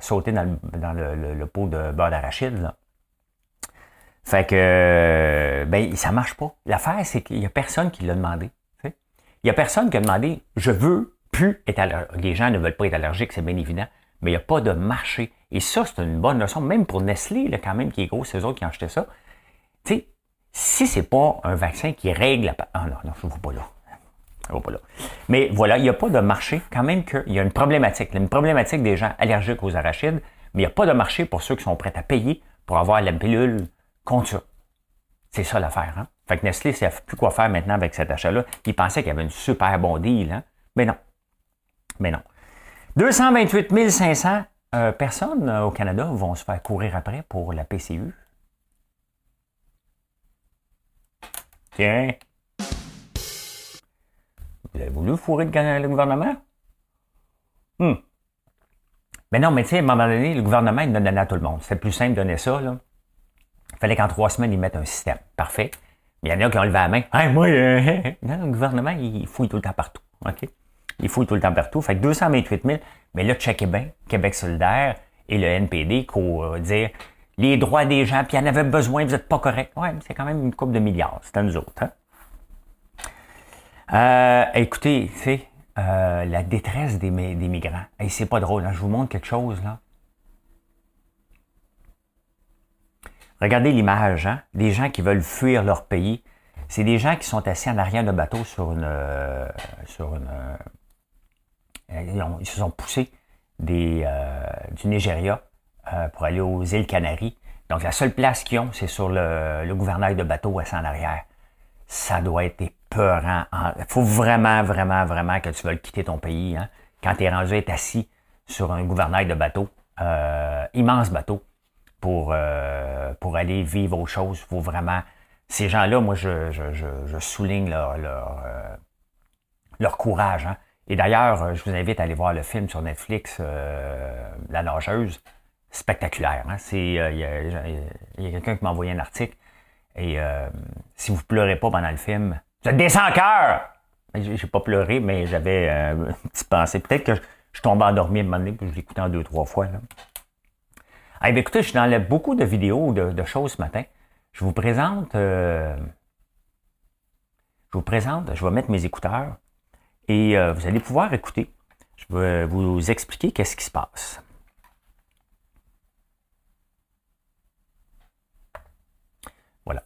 sauter 0.00 0.32
dans, 0.32 0.44
le, 0.44 1.44
pot 1.46 1.66
de 1.66 1.92
beurre 1.92 2.10
d'arachide. 2.10 2.72
Fait 4.26 4.44
que 4.44 5.64
ben 5.68 5.94
ça 5.94 6.10
marche 6.10 6.34
pas. 6.34 6.52
L'affaire, 6.66 6.98
c'est 7.04 7.22
qu'il 7.22 7.38
y 7.38 7.46
a 7.46 7.48
personne 7.48 7.92
qui 7.92 8.04
l'a 8.04 8.14
demandé. 8.14 8.50
Il 8.84 9.46
y 9.46 9.50
a 9.50 9.52
personne 9.52 9.88
qui 9.88 9.96
a 9.96 10.00
demandé 10.00 10.40
je 10.56 10.72
veux 10.72 11.16
plus 11.30 11.62
être 11.68 11.78
allergique. 11.78 12.10
Les 12.20 12.34
gens 12.34 12.50
ne 12.50 12.58
veulent 12.58 12.76
pas 12.76 12.86
être 12.86 12.94
allergiques, 12.94 13.32
c'est 13.32 13.44
bien 13.44 13.56
évident, 13.56 13.86
mais 14.20 14.32
il 14.32 14.34
n'y 14.34 14.38
a 14.38 14.40
pas 14.40 14.60
de 14.60 14.72
marché. 14.72 15.32
Et 15.52 15.60
ça, 15.60 15.84
c'est 15.84 16.02
une 16.02 16.20
bonne 16.20 16.40
leçon, 16.40 16.60
même 16.60 16.86
pour 16.86 17.00
Nestlé, 17.02 17.46
là, 17.46 17.58
quand 17.58 17.74
même, 17.74 17.92
qui 17.92 18.02
est 18.02 18.06
gros, 18.06 18.24
c'est 18.24 18.38
eux 18.38 18.44
autres 18.44 18.58
qui 18.58 18.64
ont 18.64 18.68
acheté 18.68 18.88
ça. 18.88 19.06
Tu 19.84 19.94
sais, 19.94 20.08
si 20.50 20.88
c'est 20.88 21.08
pas 21.08 21.38
un 21.44 21.54
vaccin 21.54 21.92
qui 21.92 22.12
règle 22.12 22.46
la... 22.46 22.56
Ah 22.74 22.86
non, 22.86 22.96
non, 23.04 23.12
je 23.20 23.26
ne 23.26 23.30
vois 23.30 23.38
pas 24.60 24.70
là. 24.72 24.80
Mais 25.28 25.50
voilà, 25.52 25.78
il 25.78 25.82
n'y 25.82 25.88
a 25.88 25.92
pas 25.92 26.08
de 26.08 26.18
marché, 26.18 26.62
quand 26.72 26.82
même 26.82 27.04
qu'il 27.04 27.32
y 27.32 27.38
a 27.38 27.42
une 27.42 27.52
problématique. 27.52 28.12
Une 28.14 28.28
problématique 28.28 28.82
des 28.82 28.96
gens 28.96 29.12
allergiques 29.18 29.62
aux 29.62 29.76
arachides, 29.76 30.20
mais 30.54 30.62
il 30.62 30.66
n'y 30.66 30.66
a 30.66 30.70
pas 30.70 30.86
de 30.86 30.92
marché 30.92 31.26
pour 31.26 31.42
ceux 31.42 31.54
qui 31.54 31.62
sont 31.62 31.76
prêts 31.76 31.92
à 31.94 32.02
payer 32.02 32.42
pour 32.64 32.78
avoir 32.78 33.00
la 33.00 33.12
pilule 33.12 33.68
contre 34.06 34.28
ça. 34.28 34.42
C'est 35.30 35.44
ça 35.44 35.60
l'affaire. 35.60 35.92
Hein? 35.98 36.08
Fait 36.26 36.38
que 36.38 36.46
Nestlé 36.46 36.70
ne 36.70 36.76
sait 36.76 36.90
plus 37.04 37.16
quoi 37.16 37.30
faire 37.30 37.50
maintenant 37.50 37.74
avec 37.74 37.94
cet 37.94 38.10
achat-là. 38.10 38.46
Ils 38.64 38.74
pensaient 38.74 39.02
qu'il 39.02 39.08
y 39.08 39.10
avait 39.10 39.22
une 39.22 39.28
super 39.28 39.78
bon 39.78 39.98
deal. 39.98 40.32
Hein? 40.32 40.42
Mais 40.74 40.86
non. 40.86 40.96
Mais 42.00 42.10
non. 42.10 42.22
228 42.96 43.90
500 43.90 44.44
euh, 44.74 44.92
personnes 44.92 45.48
euh, 45.48 45.64
au 45.64 45.70
Canada 45.70 46.04
vont 46.04 46.34
se 46.34 46.44
faire 46.44 46.62
courir 46.62 46.96
après 46.96 47.22
pour 47.28 47.52
la 47.52 47.64
PCU. 47.64 48.14
Tiens. 51.74 52.12
Vous 54.72 54.80
avez 54.80 54.90
voulu 54.90 55.16
fourrer 55.16 55.44
le, 55.44 55.88
gouvernement? 55.88 56.36
Hum. 57.78 58.00
Mais 59.32 59.38
non, 59.38 59.50
mais 59.50 59.64
tu 59.64 59.70
sais, 59.70 59.76
à 59.76 59.80
un 59.80 59.82
moment 59.82 60.06
donné, 60.06 60.34
le 60.34 60.42
gouvernement, 60.42 60.82
il 60.82 60.92
donne 60.92 61.06
à 61.06 61.26
tout 61.26 61.34
le 61.34 61.40
monde. 61.42 61.62
C'était 61.62 61.76
plus 61.76 61.92
simple 61.92 62.12
de 62.12 62.16
donner 62.16 62.38
ça, 62.38 62.60
là. 62.60 62.78
Il 63.76 63.78
fallait 63.78 63.96
qu'en 63.96 64.08
trois 64.08 64.30
semaines, 64.30 64.52
ils 64.52 64.58
mettent 64.58 64.76
un 64.76 64.84
système. 64.84 65.18
Parfait. 65.36 65.70
Mais 66.22 66.30
il 66.30 66.32
y 66.32 66.36
en 66.36 66.46
a 66.46 66.50
qui 66.50 66.58
ont 66.58 66.62
levé 66.62 66.72
la 66.72 66.88
main. 66.88 67.02
Hey, 67.12 67.30
moi, 67.30 67.46
euh, 67.46 68.00
le 68.22 68.46
gouvernement, 68.50 68.90
il 68.90 69.26
fouille 69.26 69.48
tout 69.48 69.56
le 69.56 69.62
temps 69.62 69.74
partout. 69.74 70.02
OK? 70.24 70.48
Il 71.00 71.08
fouille 71.10 71.26
tout 71.26 71.34
le 71.34 71.40
temps 71.40 71.52
partout. 71.52 71.82
Fait 71.82 71.94
que 71.94 72.00
228 72.00 72.62
000. 72.64 72.78
Mais 73.14 73.22
là, 73.22 73.34
checkez 73.34 73.66
bien, 73.66 73.88
Québec 74.08 74.34
solidaire 74.34 74.96
et 75.28 75.36
le 75.36 75.46
NPD, 75.46 76.06
qu'on 76.06 76.58
dire 76.58 76.90
les 77.38 77.58
droits 77.58 77.84
des 77.84 78.06
gens, 78.06 78.24
puis 78.24 78.38
il 78.38 78.40
y 78.40 78.42
en 78.42 78.46
avait 78.46 78.64
besoin, 78.64 79.04
vous 79.04 79.12
n'êtes 79.12 79.28
pas 79.28 79.38
correct. 79.38 79.72
Ouais, 79.76 79.94
c'est 80.06 80.14
quand 80.14 80.24
même 80.24 80.42
une 80.42 80.54
coupe 80.54 80.72
de 80.72 80.78
milliards. 80.78 81.20
C'est 81.22 81.36
à 81.36 81.42
nous 81.42 81.56
autres. 81.56 81.82
Hein? 81.82 81.90
Euh, 83.92 84.44
écoutez, 84.54 85.10
tu 85.12 85.18
sais, 85.18 85.48
euh, 85.78 86.24
la 86.24 86.42
détresse 86.42 86.98
des, 86.98 87.10
des 87.10 87.48
migrants. 87.48 87.84
Et 88.00 88.08
c'est 88.08 88.26
pas 88.26 88.40
drôle, 88.40 88.64
hein? 88.64 88.72
je 88.72 88.78
vous 88.78 88.88
montre 88.88 89.10
quelque 89.10 89.26
chose 89.26 89.62
là. 89.62 89.78
Regardez 93.40 93.72
l'image, 93.72 94.26
hein? 94.26 94.40
des 94.54 94.70
gens 94.70 94.90
qui 94.90 95.02
veulent 95.02 95.22
fuir 95.22 95.62
leur 95.62 95.84
pays. 95.86 96.22
C'est 96.68 96.84
des 96.84 96.98
gens 96.98 97.16
qui 97.16 97.26
sont 97.26 97.46
assis 97.46 97.70
en 97.70 97.78
arrière 97.78 98.04
de 98.04 98.10
bateau 98.10 98.44
sur 98.44 98.72
une, 98.72 98.82
euh, 98.84 99.48
sur 99.86 100.16
une, 100.16 100.28
ils, 102.40 102.46
se 102.46 102.56
sont 102.58 102.70
poussés 102.70 103.12
des, 103.58 104.04
du 104.72 104.88
Nigeria 104.88 105.42
pour 106.12 106.24
aller 106.24 106.40
aux 106.40 106.64
îles 106.64 106.86
Canaries. 106.86 107.36
Donc 107.70 107.84
la 107.84 107.92
seule 107.92 108.12
place 108.12 108.42
qu'ils 108.42 108.58
ont, 108.58 108.70
c'est 108.72 108.88
sur 108.88 109.08
le, 109.08 109.72
gouvernail 109.74 110.16
de 110.16 110.24
bateau 110.24 110.58
assis 110.58 110.74
en 110.74 110.84
arrière. 110.84 111.22
Ça 111.86 112.20
doit 112.20 112.44
être 112.44 112.60
il 112.96 113.84
faut 113.88 114.02
vraiment, 114.02 114.62
vraiment, 114.62 115.04
vraiment 115.04 115.40
que 115.40 115.50
tu 115.50 115.66
veuilles 115.66 115.80
quitter 115.80 116.04
ton 116.04 116.18
pays. 116.18 116.56
Hein? 116.56 116.68
Quand 117.02 117.14
tu 117.14 117.24
es 117.24 117.30
rendu 117.30 117.62
assis 117.68 118.08
sur 118.46 118.72
un 118.72 118.84
gouvernail 118.84 119.26
de 119.26 119.34
bateau, 119.34 119.68
euh, 120.00 120.66
immense 120.74 121.10
bateau, 121.10 121.42
pour, 122.06 122.30
euh, 122.32 123.14
pour 123.18 123.34
aller 123.34 123.64
vivre 123.64 123.98
aux 123.98 124.06
choses. 124.06 124.38
Il 124.38 124.46
faut 124.48 124.60
vraiment. 124.60 125.02
Ces 125.48 125.68
gens-là, 125.68 125.98
moi, 125.98 126.14
je, 126.14 126.52
je, 126.52 127.18
souligne 127.18 127.68
leur, 127.68 127.98
leur, 127.98 128.42
euh, 128.46 128.76
leur 129.80 129.96
courage. 129.96 130.46
Hein? 130.46 130.56
Et 130.86 130.94
d'ailleurs, 130.94 131.56
je 131.56 131.64
vous 131.64 131.74
invite 131.74 131.98
à 131.98 132.04
aller 132.04 132.14
voir 132.14 132.32
le 132.32 132.42
film 132.42 132.68
sur 132.68 132.80
Netflix, 132.80 133.40
La 133.40 134.62
nageuse. 134.62 135.20
Spectaculaire. 135.72 136.44
Hein? 136.48 136.58
Il 136.70 136.94
y 136.94 137.24
a, 137.24 138.30
quelqu'un 138.30 138.56
qui 138.56 138.62
m'a 138.62 138.70
envoyé 138.70 138.92
un 138.92 139.00
article. 139.00 139.36
Et 139.96 140.16
si 140.94 141.10
vous 141.10 141.24
pleurez 141.24 141.56
pas 141.56 141.72
pendant 141.72 141.90
le 141.90 141.96
film, 141.96 142.40
ça 142.62 142.72
descend 142.72 143.12
cœur! 143.14 143.62
J'ai 144.14 144.46
pas 144.46 144.60
pleuré, 144.60 145.00
mais 145.00 145.26
j'avais 145.26 145.68
euh, 145.68 146.10
un 146.10 146.28
petit 146.28 146.44
pensée. 146.44 146.78
Peut-être 146.78 147.04
que 147.04 147.14
je, 147.52 147.60
tombe 147.60 147.82
endormi 147.82 148.20
à 148.20 148.22
un 148.22 148.26
moment 148.26 148.38
donné, 148.38 148.52
puis 148.52 148.68
je 148.68 148.74
l'écoutais 148.74 149.00
en 149.00 149.08
deux, 149.08 149.24
trois 149.24 149.44
fois. 149.44 149.66
Là. 149.66 149.80
Ah, 151.20 151.30
écoutez, 151.30 151.62
je 151.62 151.68
suis 151.68 151.74
dans 151.74 152.00
beaucoup 152.06 152.34
de 152.34 152.44
vidéos, 152.44 152.92
de, 152.92 153.24
choses 153.24 153.52
ce 153.52 153.62
matin. 153.62 153.84
Je 154.32 154.44
vous 154.44 154.52
présente. 154.52 155.14
Euh, 155.14 155.76
je 157.72 157.78
vous 157.78 157.82
présente, 157.82 158.34
je 158.34 158.44
vais 158.44 158.50
mettre 158.50 158.70
mes 158.70 158.84
écouteurs 158.84 159.36
et 160.08 160.38
euh, 160.38 160.52
vous 160.52 160.66
allez 160.66 160.80
pouvoir 160.80 161.12
écouter. 161.12 161.52
Je 161.96 162.06
vais 162.16 162.46
vous 162.46 162.90
expliquer 162.90 163.32
qu'est-ce 163.32 163.56
qui 163.56 163.64
se 163.64 163.70
passe. 163.70 164.22
Voilà. 169.64 169.82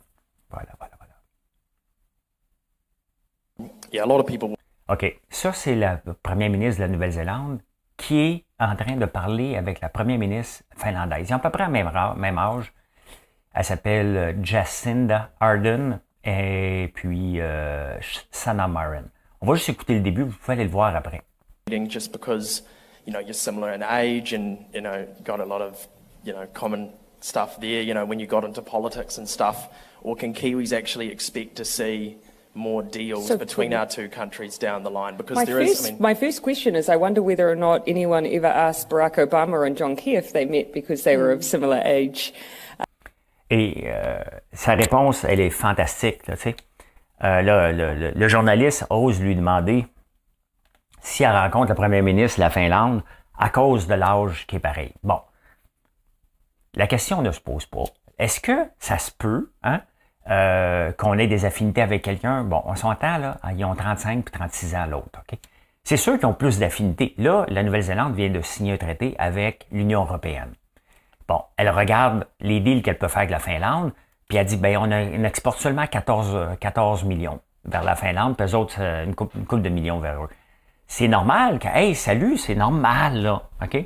Voilà, 0.50 0.72
voilà. 0.78 0.90
OK. 4.88 5.20
Ça, 5.30 5.52
c'est 5.52 5.74
la 5.74 5.98
première 6.22 6.50
ministre 6.50 6.80
de 6.80 6.86
la 6.86 6.92
Nouvelle-Zélande 6.92 7.60
qui 8.00 8.18
est 8.18 8.44
en 8.58 8.74
train 8.76 8.96
de 8.96 9.04
parler 9.04 9.56
avec 9.56 9.80
la 9.80 9.88
première 9.90 10.18
ministre 10.18 10.64
finlandaise. 10.76 11.28
Ils 11.28 11.34
ont 11.34 11.36
à 11.36 11.40
peu 11.40 11.50
près 11.50 11.66
le 11.66 11.70
même, 11.70 12.38
âge. 12.38 12.72
Elle 13.54 13.64
s'appelle 13.64 14.16
euh, 14.16 14.32
Jacinda 14.42 15.30
Ardern 15.38 16.00
et 16.24 16.90
puis 16.94 17.40
euh, 17.40 17.98
Sanna 18.30 18.68
Marin. 18.68 19.04
On 19.40 19.46
va 19.46 19.54
juste 19.54 19.68
écouter 19.68 19.94
le 19.94 20.00
début, 20.00 20.22
vous 20.22 20.36
pouvez 20.36 20.54
aller 20.54 20.64
le 20.64 20.70
voir 20.70 20.94
après. 20.96 21.22
Just 21.88 22.12
because, 22.12 22.62
you 23.06 23.12
know, 23.12 23.20
you're 23.20 23.34
similar 23.34 23.72
in 23.72 23.82
age 23.82 24.32
and, 24.32 24.58
you 24.72 24.80
know, 24.80 25.06
got 25.24 25.40
a 25.40 25.44
lot 25.44 25.60
of, 25.60 25.86
you 26.24 26.32
know, 26.32 26.46
common 26.54 26.90
stuff 27.20 27.60
there, 27.60 27.82
you 27.82 27.92
know, 27.92 28.04
when 28.04 28.18
you 28.18 28.26
got 28.26 28.44
into 28.44 28.62
politics 28.62 29.18
and 29.18 29.26
stuff, 29.28 29.68
or 30.02 30.16
can 30.16 30.32
Kiwis 30.32 30.72
actually 30.72 31.10
expect 31.10 31.56
to 31.56 31.64
see 31.64 32.16
more 32.54 32.82
deals 32.82 33.28
so 33.28 33.36
between 33.36 33.72
our 33.72 33.86
two 33.86 34.08
countries 34.08 34.58
down 34.58 34.82
the 34.82 34.90
line? 34.90 35.16
Because 35.16 35.36
my 35.36 35.44
there 35.44 35.58
first, 35.58 35.80
is, 35.80 35.86
I 35.86 35.90
mean, 35.92 36.02
my 36.02 36.14
first 36.14 36.42
question 36.42 36.76
is, 36.76 36.88
I 36.88 36.96
wonder 36.96 37.22
whether 37.22 37.48
or 37.48 37.56
not 37.56 37.82
anyone 37.86 38.26
ever 38.26 38.46
asked 38.46 38.88
Barack 38.90 39.16
Obama 39.16 39.66
and 39.66 39.76
John 39.76 39.96
Key 39.96 40.16
if 40.16 40.32
they 40.32 40.44
met 40.44 40.72
because 40.72 41.04
they 41.04 41.16
were 41.16 41.32
of 41.32 41.44
similar 41.44 41.80
age. 41.84 42.32
Et 43.50 43.84
euh, 43.86 44.22
sa 44.52 44.74
réponse, 44.74 45.24
elle 45.24 45.40
est 45.40 45.50
fantastique. 45.50 46.26
Là, 46.28 46.36
euh, 47.24 47.42
là, 47.42 47.72
le, 47.72 47.94
le, 47.94 48.10
le, 48.12 48.28
journaliste 48.28 48.86
ose 48.90 49.20
lui 49.20 49.34
demander 49.34 49.86
si 51.02 51.24
elle 51.24 51.36
rencontre 51.36 51.70
le 51.70 51.74
premier 51.74 52.00
ministre 52.00 52.38
de 52.38 52.44
la 52.44 52.50
Finlande 52.50 53.02
à 53.36 53.48
cause 53.50 53.88
de 53.88 53.94
l'âge 53.94 54.46
qui 54.46 54.56
est 54.56 54.60
pareil. 54.60 54.92
Bon, 55.02 55.20
la 56.74 56.86
question 56.86 57.22
ne 57.22 57.32
se 57.32 57.40
pose 57.40 57.66
pas. 57.66 57.84
Est-ce 58.18 58.40
que 58.40 58.68
ça 58.78 58.98
se 58.98 59.10
peut 59.10 59.50
hein, 59.62 59.80
euh, 60.30 60.92
qu'on 60.92 61.18
ait 61.18 61.26
des 61.26 61.44
affinités 61.44 61.82
avec 61.82 62.02
quelqu'un, 62.02 62.44
bon, 62.44 62.62
on 62.64 62.76
s'entend, 62.76 63.18
là, 63.18 63.38
ils 63.56 63.64
ont 63.64 63.74
35 63.74 64.24
puis 64.24 64.32
36 64.32 64.74
ans 64.76 64.86
l'autre, 64.86 65.18
OK? 65.18 65.38
C'est 65.82 65.96
sûr 65.96 66.18
qu'ils 66.18 66.26
ont 66.26 66.34
plus 66.34 66.58
d'affinités. 66.58 67.14
Là, 67.18 67.46
la 67.48 67.62
Nouvelle-Zélande 67.62 68.14
vient 68.14 68.30
de 68.30 68.40
signer 68.42 68.74
un 68.74 68.76
traité 68.76 69.16
avec 69.18 69.66
l'Union 69.72 70.02
européenne. 70.02 70.52
Bon, 71.26 71.42
elle 71.56 71.70
regarde 71.70 72.26
les 72.40 72.60
deals 72.60 72.82
qu'elle 72.82 72.98
peut 72.98 73.08
faire 73.08 73.22
avec 73.22 73.30
la 73.30 73.38
Finlande, 73.38 73.92
puis 74.28 74.38
elle 74.38 74.46
dit, 74.46 74.56
ben, 74.56 74.76
on, 74.76 75.24
exporte 75.24 75.58
seulement 75.58 75.86
14, 75.86 76.56
14 76.60 77.04
millions 77.04 77.40
vers 77.64 77.82
la 77.82 77.96
Finlande, 77.96 78.36
puis 78.36 78.46
eux 78.46 78.54
autres, 78.54 78.80
une 78.80 79.14
couple, 79.14 79.62
de 79.62 79.68
millions 79.68 79.98
vers 79.98 80.22
eux. 80.22 80.28
C'est 80.86 81.08
normal 81.08 81.58
que, 81.58 81.68
hey, 81.68 81.94
salut, 81.94 82.36
c'est 82.36 82.54
normal, 82.54 83.22
là, 83.22 83.42
OK? 83.62 83.84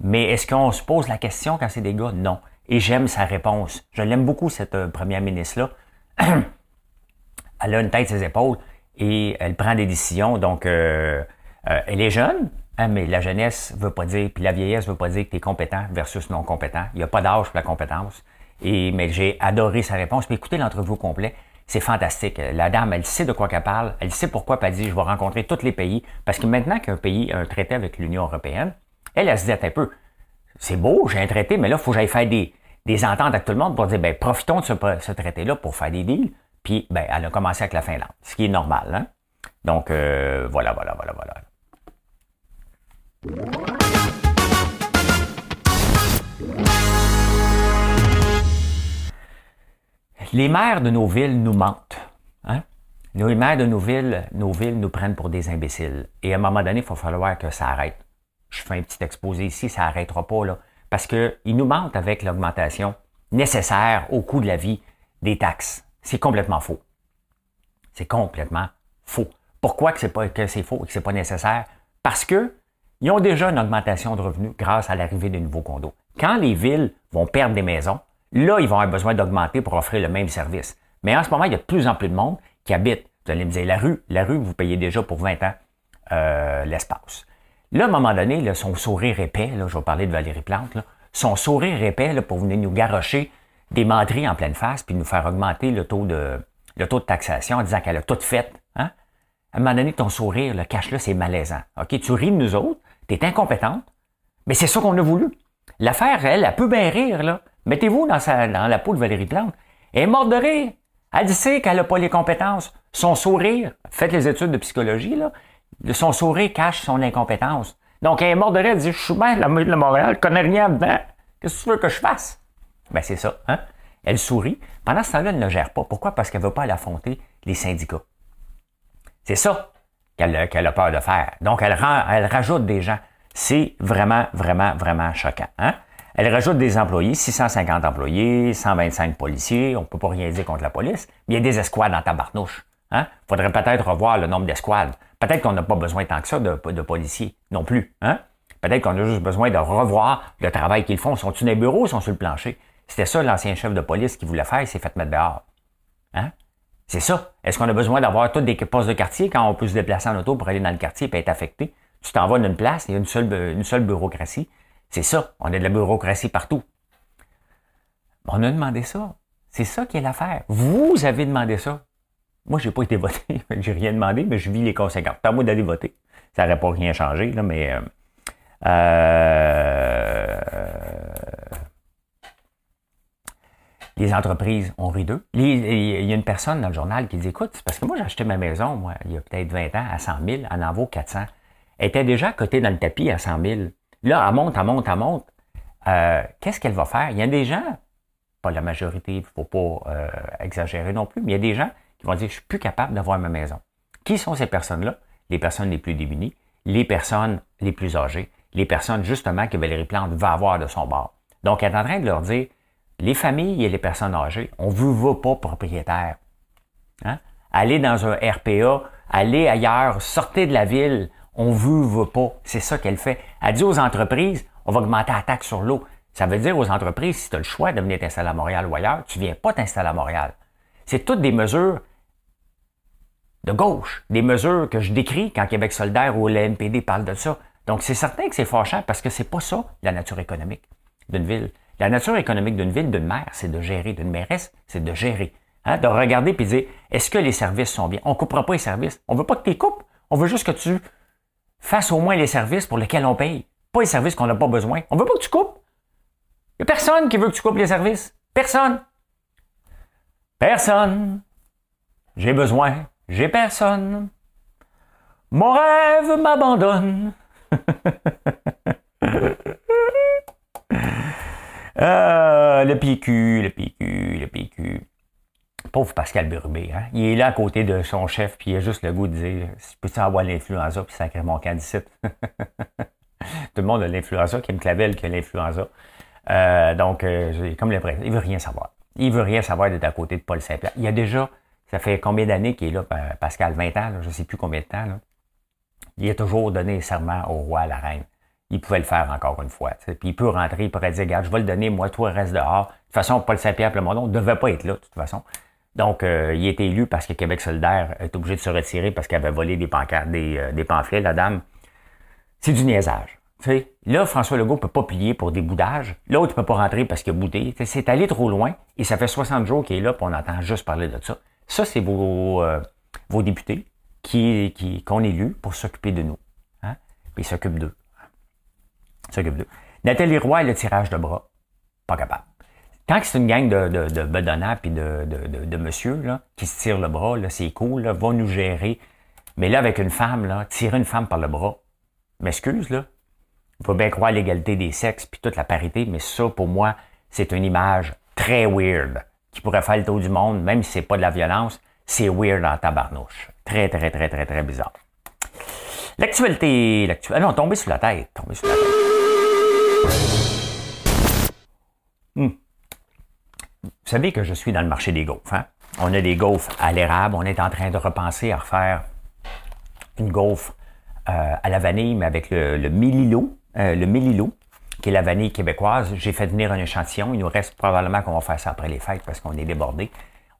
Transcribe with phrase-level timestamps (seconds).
[0.00, 2.12] Mais est-ce qu'on se pose la question quand c'est des gars?
[2.12, 2.40] Non.
[2.68, 3.86] Et j'aime sa réponse.
[3.92, 5.70] Je l'aime beaucoup, cette euh, première ministre-là.
[7.62, 8.58] elle a une tête ses épaules
[8.96, 10.38] et elle prend des décisions.
[10.38, 11.22] Donc, euh,
[11.68, 14.94] euh, elle est jeune, hein, mais la jeunesse veut pas dire, puis la vieillesse veut
[14.94, 16.84] pas dire que tu es compétent versus non compétent.
[16.94, 18.24] Il n'y a pas d'âge pour la compétence.
[18.62, 20.26] Et, mais j'ai adoré sa réponse.
[20.26, 21.34] Puis écoutez l'entrevue au complet.
[21.66, 22.40] C'est fantastique.
[22.52, 23.94] La dame, elle sait de quoi qu'elle parle.
[24.00, 26.02] Elle sait pourquoi elle dit, je vais rencontrer tous les pays.
[26.24, 28.74] Parce que maintenant qu'un pays a un traité avec l'Union européenne,
[29.14, 29.90] elle, elle se dit un peu,
[30.58, 33.44] c'est beau, j'ai un traité, mais là, il faut que j'aille faire des, ententes avec
[33.44, 36.32] tout le monde pour dire, ben, profitons de ce, traité-là pour faire des deals.
[36.62, 38.94] Puis, ben, elle a commencé avec la Finlande, ce qui est normal.
[38.94, 39.06] Hein?
[39.64, 41.34] Donc, euh, voilà, voilà, voilà, voilà.
[50.32, 52.00] Les maires de nos villes nous mentent.
[52.44, 52.62] Hein?
[53.14, 56.08] Les maires de nos villes, nos villes nous prennent pour des imbéciles.
[56.22, 58.03] Et à un moment donné, il va falloir que ça arrête
[58.54, 60.58] je fais un petit exposé ici, ça n'arrêtera pas, là,
[60.90, 62.94] parce qu'ils nous mentent avec l'augmentation
[63.32, 64.80] nécessaire au coût de la vie
[65.22, 65.84] des taxes.
[66.02, 66.80] C'est complètement faux.
[67.92, 68.68] C'est complètement
[69.04, 69.28] faux.
[69.60, 71.64] Pourquoi que c'est pas que c'est faux et que c'est pas nécessaire?
[72.02, 72.54] Parce que
[73.00, 75.94] ils ont déjà une augmentation de revenus grâce à l'arrivée de nouveaux condos.
[76.18, 77.98] Quand les villes vont perdre des maisons,
[78.34, 80.76] Là, ils vont avoir besoin d'augmenter pour offrir le même service.
[81.04, 83.06] Mais en ce moment, il y a de plus en plus de monde qui habite.
[83.24, 85.54] Vous allez me dire, la rue, la rue, vous payez déjà pour 20 ans
[86.10, 87.26] euh, l'espace.
[87.74, 90.78] Là, à un moment donné, son sourire épais, je vais parler de Valérie Plante,
[91.12, 93.32] son sourire épais pour venir nous garrocher
[93.72, 96.38] des menteries en pleine face puis nous faire augmenter le taux de,
[97.04, 98.52] taxation en disant qu'elle a tout fait.
[98.76, 98.90] Hein?
[99.52, 101.62] À un moment donné, ton sourire, le cache-là, c'est malaisant.
[101.88, 103.82] Tu ris de nous autres, tu es incompétente,
[104.46, 105.36] mais c'est ça qu'on a voulu.
[105.80, 107.40] L'affaire, elle, elle peut bien rire.
[107.66, 109.52] Mettez-vous dans, la peau de Valérie Plante.
[109.92, 110.72] Elle est morte de rire.
[111.12, 112.72] Elle sait qu'elle n'a pas les compétences.
[112.92, 115.20] Son sourire, faites les études de psychologie,
[115.92, 117.78] son sourire cache son incompétence.
[118.02, 120.68] Donc, elle est morte de elle dit, je suis bien de Montréal, je connais rien
[120.68, 120.98] dedans.
[121.40, 122.40] Qu'est-ce que tu veux que je fasse?
[122.90, 123.58] Ben, c'est ça, hein?
[124.04, 124.60] Elle sourit.
[124.84, 125.84] Pendant ce temps-là, elle ne gère pas.
[125.84, 126.14] Pourquoi?
[126.14, 128.02] Parce qu'elle ne veut pas aller affronter les syndicats.
[129.24, 129.72] C'est ça
[130.16, 131.32] qu'elle a peur de faire.
[131.40, 132.98] Donc, elle, rend, elle rajoute des gens.
[133.32, 135.48] C'est vraiment, vraiment, vraiment choquant.
[135.58, 135.74] Hein?
[136.14, 139.76] Elle rajoute des employés, 650 employés, 125 policiers.
[139.76, 141.08] On ne peut pas rien dire contre la police.
[141.26, 142.64] Mais il y a des escouades dans ta barnouche.
[142.92, 143.08] Il hein?
[143.28, 144.94] faudrait peut-être revoir le nombre d'escouades.
[145.20, 147.94] Peut-être qu'on n'a pas besoin tant que ça de, policiers non plus.
[148.02, 148.20] Hein?
[148.60, 151.16] Peut-être qu'on a juste besoin de revoir le travail qu'ils font.
[151.16, 152.58] Sont-ils dans les bureaux ou sont sur le plancher?
[152.86, 155.42] C'était ça l'ancien chef de police qui voulait faire, il s'est fait mettre dehors.
[156.14, 156.32] Hein?
[156.86, 157.32] C'est ça.
[157.42, 160.08] Est-ce qu'on a besoin d'avoir tous des postes de quartier quand on peut se déplacer
[160.08, 161.74] en auto pour aller dans le quartier et être affecté?
[162.02, 164.48] Tu t'en vas d'une place, il y a une seule bureaucratie.
[164.90, 165.34] C'est ça.
[165.40, 166.62] On a de la bureaucratie partout.
[168.28, 169.16] On a demandé ça.
[169.50, 170.44] C'est ça qui est l'affaire.
[170.48, 171.84] Vous avez demandé ça.
[172.46, 173.20] Moi, j'ai pas été voté.
[173.60, 175.16] j'ai rien demandé, mais je vis les conséquences.
[175.22, 175.96] C'est à moi d'aller voter.
[176.34, 177.80] Ça n'aurait pas rien changé, là, mais euh,
[178.66, 180.40] euh,
[183.96, 185.26] les entreprises ont ri d'eux.
[185.32, 188.02] Il y a une personne dans le journal qui dit Écoute, parce que moi, j'ai
[188.02, 190.72] acheté ma maison, moi, il y a peut-être 20 ans, à 100 000, elle en
[190.72, 191.24] vaut 400.
[191.78, 193.60] Elle était déjà cotée dans le tapis à 100 000.
[194.02, 195.26] Là, elle monte, elle monte, elle monte.
[195.86, 197.10] Euh, qu'est-ce qu'elle va faire?
[197.10, 197.78] Il y a des gens,
[198.42, 200.10] pas la majorité, il ne faut pas
[200.40, 201.70] exagérer non plus, mais il y a des gens
[202.04, 203.60] qui vont dire Je suis plus capable d'avoir ma maison.
[204.04, 204.98] Qui sont ces personnes-là?
[205.30, 206.34] Les personnes les plus démunies,
[206.66, 210.86] les personnes les plus âgées, les personnes justement que Valérie Plante va avoir de son
[210.86, 211.14] bord.
[211.42, 212.46] Donc, elle est en train de leur dire
[213.00, 216.16] les familles et les personnes âgées, on ne vous veut pas propriétaire.
[217.04, 217.18] Hein?
[217.50, 222.34] Allez dans un RPA, allez ailleurs, sortez de la ville, on ne vous veut pas.
[222.44, 223.18] C'est ça qu'elle fait.
[223.42, 225.84] Elle dit aux entreprises, on va augmenter la taxe sur l'eau.
[226.12, 228.66] Ça veut dire aux entreprises, si tu as le choix de venir t'installer à Montréal
[228.66, 230.34] ou ailleurs, tu ne viens pas t'installer à Montréal.
[230.86, 231.80] C'est toutes des mesures
[233.44, 237.14] de gauche, des mesures que je décris quand Québec solidaire ou le NPD parle de
[237.14, 237.38] ça.
[237.66, 240.68] Donc, c'est certain que c'est fâchant parce que c'est pas ça, la nature économique
[241.08, 241.50] d'une ville.
[241.78, 243.92] La nature économique d'une ville, d'une maire, c'est de gérer.
[243.92, 245.34] D'une mairesse, c'est de gérer.
[245.64, 245.78] Hein?
[245.78, 248.00] De regarder puis dire, est-ce que les services sont bien?
[248.04, 249.02] On ne coupera pas les services.
[249.08, 249.82] On veut pas que tu les coupes.
[250.10, 250.78] On veut juste que tu
[251.58, 253.46] fasses au moins les services pour lesquels on paye.
[253.72, 254.82] Pas les services qu'on n'a pas besoin.
[254.90, 255.58] On veut pas que tu coupes.
[256.58, 258.14] Il n'y a personne qui veut que tu coupes les services.
[258.32, 258.80] Personne.
[260.38, 261.22] Personne.
[262.16, 262.86] J'ai besoin.
[263.08, 264.08] J'ai personne.
[265.30, 267.12] Mon rêve m'abandonne.
[271.80, 274.88] Euh, le PQ, le PQ, le PQ.
[275.72, 276.84] Pauvre Pascal Berubé, hein?
[276.92, 279.14] Il est là à côté de son chef, puis il a juste le goût de
[279.14, 281.80] dire Si peux-tu avoir l'influenza, puis sacrer mon candidat.
[283.54, 285.68] Tout le monde a l'influenza, qui aime Clavel qui a l'influenza.
[286.30, 288.70] Euh, donc, euh, comme l'impression, il veut rien savoir.
[288.96, 290.72] Il veut rien savoir d'être à côté de Paul Saint-Pierre.
[290.76, 291.28] Il y a déjà,
[291.74, 292.84] ça fait combien d'années qu'il est là,
[293.20, 293.52] Pascal?
[293.52, 294.84] 20 ans, je ne sais plus combien de temps.
[295.98, 298.04] Il a toujours donné serment au roi, à la reine
[298.50, 299.72] il pouvait le faire encore une fois.
[299.84, 302.32] Puis il peut rentrer, il pourrait dire, regarde, je vais le donner, moi, toi, reste
[302.32, 302.66] dehors.
[302.66, 305.22] De toute façon, Paul Saint-Pierre Plamondon ne devait pas être là, de toute façon.
[305.74, 308.92] Donc, euh, il a été élu parce que Québec solidaire est obligé de se retirer
[308.92, 311.40] parce qu'il avait volé des, pancartes, des, euh, pamphlets, la dame.
[312.40, 313.18] C'est du niaisage.
[313.84, 315.96] Là, François Legault ne peut pas plier pour des boudages.
[316.08, 317.54] L'autre ne peut pas rentrer parce qu'il a boudé.
[317.64, 320.40] C'est allé trop loin et ça fait 60 jours qu'il est là et on entend
[320.40, 321.18] juste parler de ça.
[321.46, 322.60] Ça, c'est vos, euh,
[323.08, 323.66] vos députés
[324.02, 326.18] qui, qui, qu'on élu pour s'occuper de nous.
[326.62, 326.76] Hein?
[327.14, 327.74] Puis ils s'occupent d'eux.
[329.84, 331.30] Nathalie Roy, le tirage de bras,
[331.86, 332.24] pas capable.
[332.88, 336.88] Quand c'est une gang de, de, de de, de, monsieur là, qui se tirent le
[336.88, 338.78] bras, là, c'est cool, là, va nous gérer.
[339.36, 341.58] Mais là, avec une femme, là, tirer une femme par le bras,
[342.20, 342.86] m'excuse, là.
[343.60, 346.76] Il faut bien croire l'égalité des sexes puis toute la parité, mais ça, pour moi,
[347.08, 349.02] c'est une image très weird
[349.34, 352.08] qui pourrait faire le tour du monde, même si c'est pas de la violence, c'est
[352.08, 353.30] weird en tabarnouche.
[353.44, 354.72] Très, très, très, très, très bizarre.
[355.98, 356.98] L'actualité.
[357.10, 358.10] Ah non, tomber sur la tête.
[358.14, 358.84] Tomber sur la tête.
[362.16, 362.28] Hmm.
[363.62, 365.34] Vous savez que je suis dans le marché des gaufres.
[365.34, 365.46] Hein?
[365.80, 367.16] On a des gaufres à l'érable.
[367.16, 368.84] On est en train de repenser à refaire
[369.98, 370.54] une gaufre
[371.08, 372.68] euh, à la vanille, mais avec le, le
[373.56, 374.32] euh, le mélilo,
[374.84, 375.94] qui est la vanille québécoise.
[375.94, 377.14] J'ai fait venir un échantillon.
[377.14, 379.90] Il nous reste probablement qu'on va faire ça après les fêtes parce qu'on est débordé.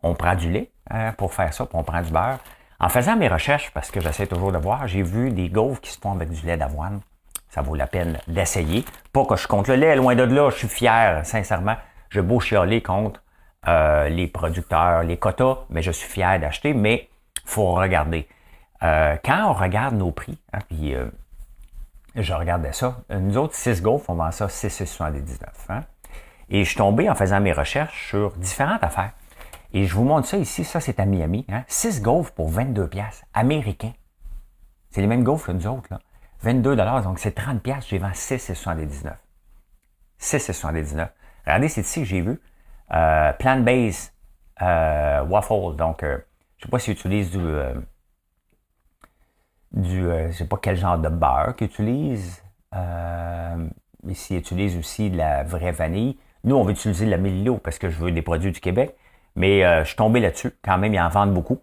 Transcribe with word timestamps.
On 0.03 0.13
prend 0.15 0.35
du 0.35 0.51
lait 0.51 0.71
hein, 0.91 1.13
pour 1.13 1.33
faire 1.33 1.55
ça, 1.55 1.65
puis 1.65 1.75
on 1.79 1.83
prend 1.83 2.03
du 2.03 2.13
beurre. 2.13 2.41
En 2.79 2.91
faisant 2.91 3.17
mes 3.17 3.29
recherches, 3.29 3.71
parce 3.73 3.91
que 3.91 4.01
j'essaie 4.01 4.27
toujours 4.27 4.53
de 4.53 4.59
voir, 4.59 4.87
j'ai 4.87 5.01
vu 5.01 5.31
des 5.31 5.49
gaufres 5.49 5.81
qui 5.81 5.91
se 5.91 5.99
font 5.99 6.13
avec 6.13 6.29
du 6.29 6.45
lait 6.45 6.59
d'avoine. 6.59 7.01
Ça 7.49 7.63
vaut 7.63 7.75
la 7.75 7.87
peine 7.87 8.19
d'essayer. 8.29 8.85
Pas 9.15 9.25
que 9.25 9.37
je 9.37 9.49
compte 9.49 9.67
le 9.67 9.77
lait, 9.77 9.97
loin 9.97 10.15
de 10.15 10.25
là, 10.25 10.51
je 10.51 10.57
suis 10.57 10.69
fier, 10.69 11.25
sincèrement. 11.25 11.77
Je 12.11 12.21
beau 12.21 12.39
chialer 12.39 12.83
contre 12.83 13.23
euh, 13.67 14.11
les 14.11 14.27
producteurs, 14.27 15.05
les 15.05 15.17
quotas, 15.17 15.61
mais 15.71 15.81
je 15.81 15.91
suis 15.91 16.11
fier 16.11 16.39
d'acheter, 16.39 16.75
mais 16.75 17.09
faut 17.47 17.73
regarder. 17.73 18.29
Euh, 18.83 19.17
quand 19.25 19.49
on 19.49 19.55
regarde 19.55 19.95
nos 19.95 20.11
prix, 20.11 20.37
hein, 20.53 20.59
puis 20.69 20.95
euh, 20.95 21.07
je 22.23 22.33
regardais 22.33 22.73
ça, 22.73 23.03
nous 23.11 23.37
autres, 23.37 23.55
6 23.55 23.83
gaufres, 23.83 24.11
on 24.11 24.15
vend 24.15 24.31
ça 24.31 24.47
6,79. 24.47 25.47
Hein? 25.69 25.81
Et 26.49 26.65
je 26.65 26.69
suis 26.69 26.79
tombé 26.79 27.09
en 27.11 27.15
faisant 27.15 27.41
mes 27.41 27.53
recherches 27.53 28.09
sur 28.09 28.33
différentes 28.37 28.83
affaires. 28.85 29.13
Et 29.73 29.87
je 29.87 29.95
vous 29.95 30.05
montre 30.05 30.29
ça 30.29 30.37
ici, 30.37 30.65
ça 30.65 30.81
c'est 30.81 31.01
à 31.01 31.07
Miami. 31.07 31.45
Hein? 31.49 31.65
6 31.67 32.03
gaufres 32.03 32.33
pour 32.33 32.49
22 32.49 32.89
pièces 32.89 33.25
américains. 33.35 33.93
C'est 34.91 35.01
les 35.01 35.09
mêmes 35.09 35.25
gaufres 35.25 35.47
que 35.47 35.53
nous 35.53 35.67
autres. 35.67 35.89
Là. 35.91 35.99
22 36.43 36.77
donc 36.77 37.19
c'est 37.19 37.33
30 37.33 37.61
pièces. 37.61 37.89
J'ai 37.89 37.99
vendu 37.99 38.15
6,79. 38.15 39.15
6,79. 40.21 41.09
Regardez, 41.45 41.69
c'est 41.69 41.81
ici 41.81 42.01
que 42.01 42.07
j'ai 42.07 42.21
vu. 42.21 42.41
Euh, 42.93 43.33
Plant-based 43.33 44.13
euh, 44.63 45.25
waffle. 45.25 45.75
Donc, 45.77 46.03
euh, 46.03 46.19
je 46.59 46.65
ne 46.65 46.67
sais 46.67 46.71
pas 46.71 46.79
s'ils 46.79 46.93
utilisent 46.93 47.31
du... 47.33 47.45
Euh, 49.77 49.81
du 49.81 50.03
je 50.03 50.27
ne 50.27 50.33
sais 50.33 50.47
pas 50.47 50.59
quel 50.61 50.77
genre 50.77 50.99
de 50.99 51.09
beurre 51.09 51.55
qu'ils 51.57 51.67
utilisent. 51.67 52.43
mais 52.73 54.15
s'ils 54.15 54.39
utilisent 54.39 54.77
aussi 54.77 55.11
de 55.11 55.17
la 55.17 55.45
vraie 55.45 55.73
vanille. 55.73 56.19
Nous, 56.45 56.57
on 56.57 56.63
va 56.63 56.73
utiliser 56.73 57.07
de 57.07 57.11
la 57.11 57.17
Mélilo 57.17 57.57
parce 57.57 57.79
que 57.79 57.89
je 57.89 57.99
veux 57.99 58.13
des 58.13 58.23
produits 58.23 58.53
du 58.53 58.61
Québec. 58.61 58.95
Mais 59.37 59.65
euh, 59.65 59.81
je 59.83 59.89
suis 59.89 59.97
tombé 59.97 60.21
là-dessus. 60.21 60.53
Quand 60.63 60.79
même, 60.79 60.95
ils 60.95 61.01
en 61.01 61.09
vendent 61.09 61.35
beaucoup. 61.35 61.61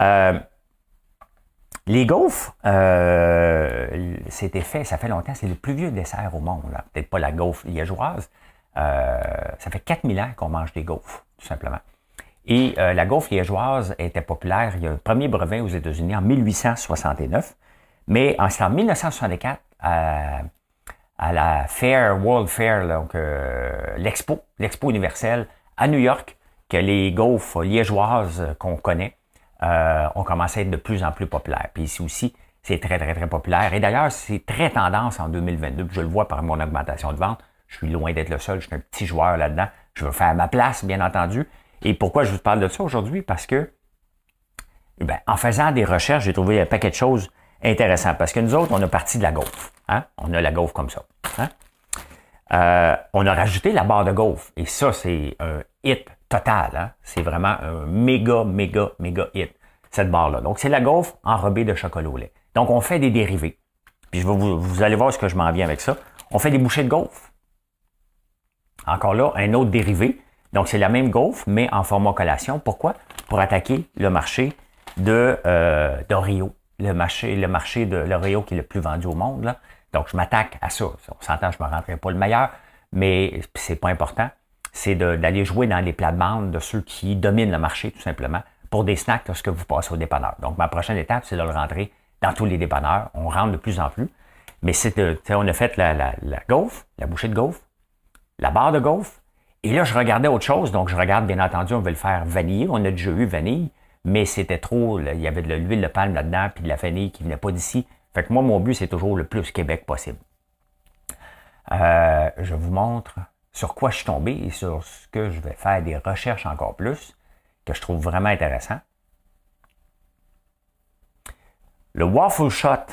Euh, 0.00 0.38
les 1.86 2.06
gaufres, 2.06 2.56
euh, 2.64 4.16
c'était 4.28 4.60
fait, 4.60 4.84
ça 4.84 4.98
fait 4.98 5.08
longtemps, 5.08 5.34
c'est 5.34 5.48
le 5.48 5.54
plus 5.54 5.74
vieux 5.74 5.90
dessert 5.90 6.30
au 6.34 6.40
monde. 6.40 6.62
Peut-être 6.92 7.10
pas 7.10 7.18
la 7.18 7.32
gaufre 7.32 7.66
liégeoise. 7.66 8.30
ça 8.74 9.70
fait 9.70 9.80
4000 9.80 10.20
ans 10.20 10.30
qu'on 10.36 10.48
mange 10.48 10.72
des 10.72 10.84
gaufres, 10.84 11.26
tout 11.38 11.46
simplement. 11.46 11.78
Et 12.44 12.74
la 12.76 13.06
gaufre 13.06 13.32
liégeoise 13.32 13.94
était 13.98 14.20
populaire. 14.20 14.72
Il 14.76 14.82
y 14.82 14.86
a 14.88 14.90
un 14.90 14.96
premier 14.96 15.28
brevet 15.28 15.60
aux 15.60 15.68
États-Unis 15.68 16.16
en 16.16 16.22
1869. 16.22 17.54
Mais 18.08 18.34
en, 18.40 18.46
en 18.46 18.70
1964, 18.70 19.60
à, 19.78 20.42
la 21.32 21.66
Fair, 21.68 22.18
World 22.20 22.48
Fair, 22.48 22.88
donc 22.88 23.14
l'expo, 23.96 24.42
l'expo 24.58 24.90
universelle 24.90 25.46
à 25.76 25.86
New 25.86 26.00
York, 26.00 26.36
que 26.68 26.78
les 26.78 27.12
gaufres 27.12 27.62
liégeoises 27.62 28.56
qu'on 28.58 28.76
connaît 28.76 29.14
euh, 29.62 30.08
ont 30.16 30.24
commencé 30.24 30.60
à 30.60 30.62
être 30.62 30.70
de 30.70 30.76
plus 30.76 31.04
en 31.04 31.12
plus 31.12 31.26
populaires. 31.26 31.68
Puis 31.72 31.84
ici 31.84 32.02
aussi, 32.02 32.34
c'est 32.62 32.80
très, 32.80 32.98
très, 32.98 33.14
très 33.14 33.28
populaire. 33.28 33.72
Et 33.74 33.78
d'ailleurs, 33.78 34.10
c'est 34.10 34.44
très 34.44 34.70
tendance 34.70 35.20
en 35.20 35.28
2022. 35.28 35.86
je 35.92 36.00
le 36.00 36.06
vois 36.06 36.26
par 36.26 36.42
mon 36.42 36.58
augmentation 36.58 37.12
de 37.12 37.18
vente. 37.18 37.38
Je 37.68 37.76
suis 37.76 37.90
loin 37.90 38.12
d'être 38.12 38.28
le 38.28 38.38
seul. 38.38 38.60
Je 38.60 38.66
suis 38.66 38.74
un 38.74 38.80
petit 38.80 39.06
joueur 39.06 39.36
là-dedans. 39.36 39.68
Je 39.94 40.04
veux 40.04 40.10
faire 40.10 40.34
ma 40.34 40.48
place, 40.48 40.84
bien 40.84 41.00
entendu. 41.00 41.46
Et 41.84 41.94
pourquoi 41.94 42.24
je 42.24 42.32
vous 42.32 42.38
parle 42.38 42.60
de 42.60 42.68
ça 42.68 42.82
aujourd'hui? 42.82 43.22
Parce 43.22 43.46
que, 43.46 43.72
ben, 44.98 45.18
en 45.26 45.36
faisant 45.36 45.72
des 45.72 45.84
recherches, 45.84 46.24
j'ai 46.24 46.32
trouvé 46.32 46.60
un 46.60 46.66
paquet 46.66 46.90
de 46.90 46.94
choses 46.94 47.30
intéressantes. 47.62 48.18
Parce 48.18 48.32
que 48.32 48.40
nous 48.40 48.54
autres, 48.54 48.72
on 48.72 48.82
a 48.82 48.88
parti 48.88 49.18
de 49.18 49.22
la 49.22 49.32
gaufre. 49.32 49.72
Hein? 49.88 50.04
On 50.18 50.32
a 50.32 50.40
la 50.40 50.52
gaufre 50.52 50.72
comme 50.72 50.90
ça. 50.90 51.04
Hein? 51.38 51.48
Euh, 52.52 52.96
on 53.12 53.26
a 53.26 53.34
rajouté 53.34 53.72
la 53.72 53.84
barre 53.84 54.04
de 54.04 54.12
gaufre. 54.12 54.50
Et 54.56 54.66
ça, 54.66 54.92
c'est 54.92 55.36
un 55.40 55.62
hit 55.82 56.06
total. 56.28 56.70
Hein? 56.76 56.90
C'est 57.02 57.22
vraiment 57.22 57.56
un 57.60 57.86
méga, 57.86 58.44
méga, 58.44 58.90
méga 58.98 59.28
hit, 59.34 59.54
cette 59.90 60.10
barre-là. 60.10 60.40
Donc, 60.40 60.58
c'est 60.58 60.68
la 60.68 60.80
gaufre 60.80 61.16
enrobée 61.24 61.64
de 61.64 61.74
chocolat 61.74 62.08
au 62.08 62.16
lait. 62.16 62.32
Donc, 62.54 62.70
on 62.70 62.80
fait 62.80 62.98
des 62.98 63.10
dérivés. 63.10 63.58
Puis, 64.10 64.20
je 64.20 64.26
vous, 64.26 64.60
vous 64.60 64.82
allez 64.82 64.96
voir 64.96 65.12
ce 65.12 65.18
que 65.18 65.28
je 65.28 65.36
m'en 65.36 65.50
viens 65.52 65.64
avec 65.64 65.80
ça. 65.80 65.96
On 66.30 66.38
fait 66.38 66.50
des 66.50 66.58
bouchées 66.58 66.84
de 66.84 66.88
gaufre. 66.88 67.32
Encore 68.86 69.14
là, 69.14 69.32
un 69.36 69.54
autre 69.54 69.70
dérivé. 69.70 70.20
Donc, 70.52 70.68
c'est 70.68 70.78
la 70.78 70.88
même 70.88 71.10
gaufre, 71.10 71.44
mais 71.46 71.68
en 71.72 71.82
format 71.82 72.12
collation. 72.12 72.58
Pourquoi? 72.58 72.94
Pour 73.28 73.40
attaquer 73.40 73.86
le 73.96 74.10
marché 74.10 74.52
de 74.96 75.38
euh, 75.46 75.96
d'Oreo. 76.08 76.54
Le 76.78 76.92
marché, 76.92 77.36
le 77.36 77.48
marché 77.48 77.86
de 77.86 77.96
l'Oreo 77.96 78.42
qui 78.42 78.54
est 78.54 78.56
le 78.56 78.62
plus 78.62 78.80
vendu 78.80 79.06
au 79.06 79.14
monde. 79.14 79.44
Là. 79.44 79.56
Donc, 79.92 80.08
je 80.10 80.16
m'attaque 80.16 80.58
à 80.60 80.68
ça. 80.70 80.84
On 80.86 81.22
s'entend, 81.22 81.50
je 81.50 81.62
ne 81.62 81.68
me 81.68 81.74
rentrerai 81.74 81.96
pas 81.96 82.10
le 82.10 82.18
meilleur, 82.18 82.50
mais 82.92 83.40
c'est 83.54 83.76
pas 83.76 83.88
important 83.88 84.28
c'est 84.72 84.94
d'aller 84.94 85.44
jouer 85.44 85.66
dans 85.66 85.84
les 85.84 85.92
plates-bandes 85.92 86.50
de 86.50 86.58
ceux 86.58 86.80
qui 86.80 87.14
dominent 87.14 87.52
le 87.52 87.58
marché, 87.58 87.90
tout 87.90 88.00
simplement, 88.00 88.42
pour 88.70 88.84
des 88.84 88.96
snacks 88.96 89.28
lorsque 89.28 89.48
vous 89.48 89.66
passez 89.66 89.92
au 89.92 89.98
dépanneur. 89.98 90.34
Donc, 90.40 90.56
ma 90.56 90.68
prochaine 90.68 90.96
étape, 90.96 91.24
c'est 91.26 91.36
de 91.36 91.42
le 91.42 91.50
rentrer 91.50 91.92
dans 92.22 92.32
tous 92.32 92.46
les 92.46 92.56
dépanneurs. 92.56 93.10
On 93.12 93.28
rentre 93.28 93.52
de 93.52 93.58
plus 93.58 93.78
en 93.78 93.90
plus. 93.90 94.08
Mais 94.62 94.72
c'est 94.72 94.94
on 95.30 95.46
a 95.46 95.52
fait 95.52 95.76
la, 95.76 95.92
la, 95.92 96.14
la 96.22 96.40
la 96.98 97.06
bouchée 97.06 97.28
de 97.28 97.34
gaufre, 97.34 97.60
la 98.38 98.50
barre 98.50 98.72
de 98.72 98.78
gaufre. 98.78 99.12
Et 99.64 99.72
là, 99.72 99.84
je 99.84 99.94
regardais 99.94 100.28
autre 100.28 100.44
chose. 100.44 100.72
Donc, 100.72 100.88
je 100.88 100.96
regarde, 100.96 101.26
bien 101.26 101.38
entendu, 101.38 101.74
on 101.74 101.80
veut 101.80 101.90
le 101.90 101.96
faire 101.96 102.24
vanille. 102.24 102.66
On 102.68 102.84
a 102.84 102.90
déjà 102.90 103.10
eu 103.10 103.24
vanille, 103.26 103.70
mais 104.04 104.24
c'était 104.24 104.58
trop. 104.58 104.98
il 104.98 105.20
y 105.20 105.28
avait 105.28 105.42
de 105.42 105.54
l'huile 105.54 105.80
de 105.80 105.86
palme 105.86 106.14
là-dedans, 106.14 106.50
puis 106.52 106.64
de 106.64 106.68
la 106.68 106.76
vanille 106.76 107.12
qui 107.12 107.22
venait 107.22 107.36
pas 107.36 107.52
d'ici. 107.52 107.86
Fait 108.12 108.24
que 108.24 108.32
moi, 108.32 108.42
mon 108.42 108.58
but, 108.58 108.74
c'est 108.74 108.88
toujours 108.88 109.16
le 109.16 109.24
plus 109.24 109.52
Québec 109.52 109.86
possible. 109.86 110.18
Euh, 111.70 112.30
je 112.38 112.54
vous 112.54 112.72
montre 112.72 113.20
sur 113.52 113.74
quoi 113.74 113.90
je 113.90 113.96
suis 113.96 114.04
tombé 114.04 114.32
et 114.32 114.50
sur 114.50 114.82
ce 114.82 115.06
que 115.08 115.30
je 115.30 115.40
vais 115.40 115.54
faire 115.54 115.80
des 115.82 115.96
recherches 115.96 116.46
encore 116.46 116.74
plus, 116.74 117.16
que 117.64 117.72
je 117.72 117.80
trouve 117.80 118.02
vraiment 118.02 118.30
intéressant. 118.30 118.80
Le 121.94 122.04
waffle 122.04 122.48
shot, 122.48 122.86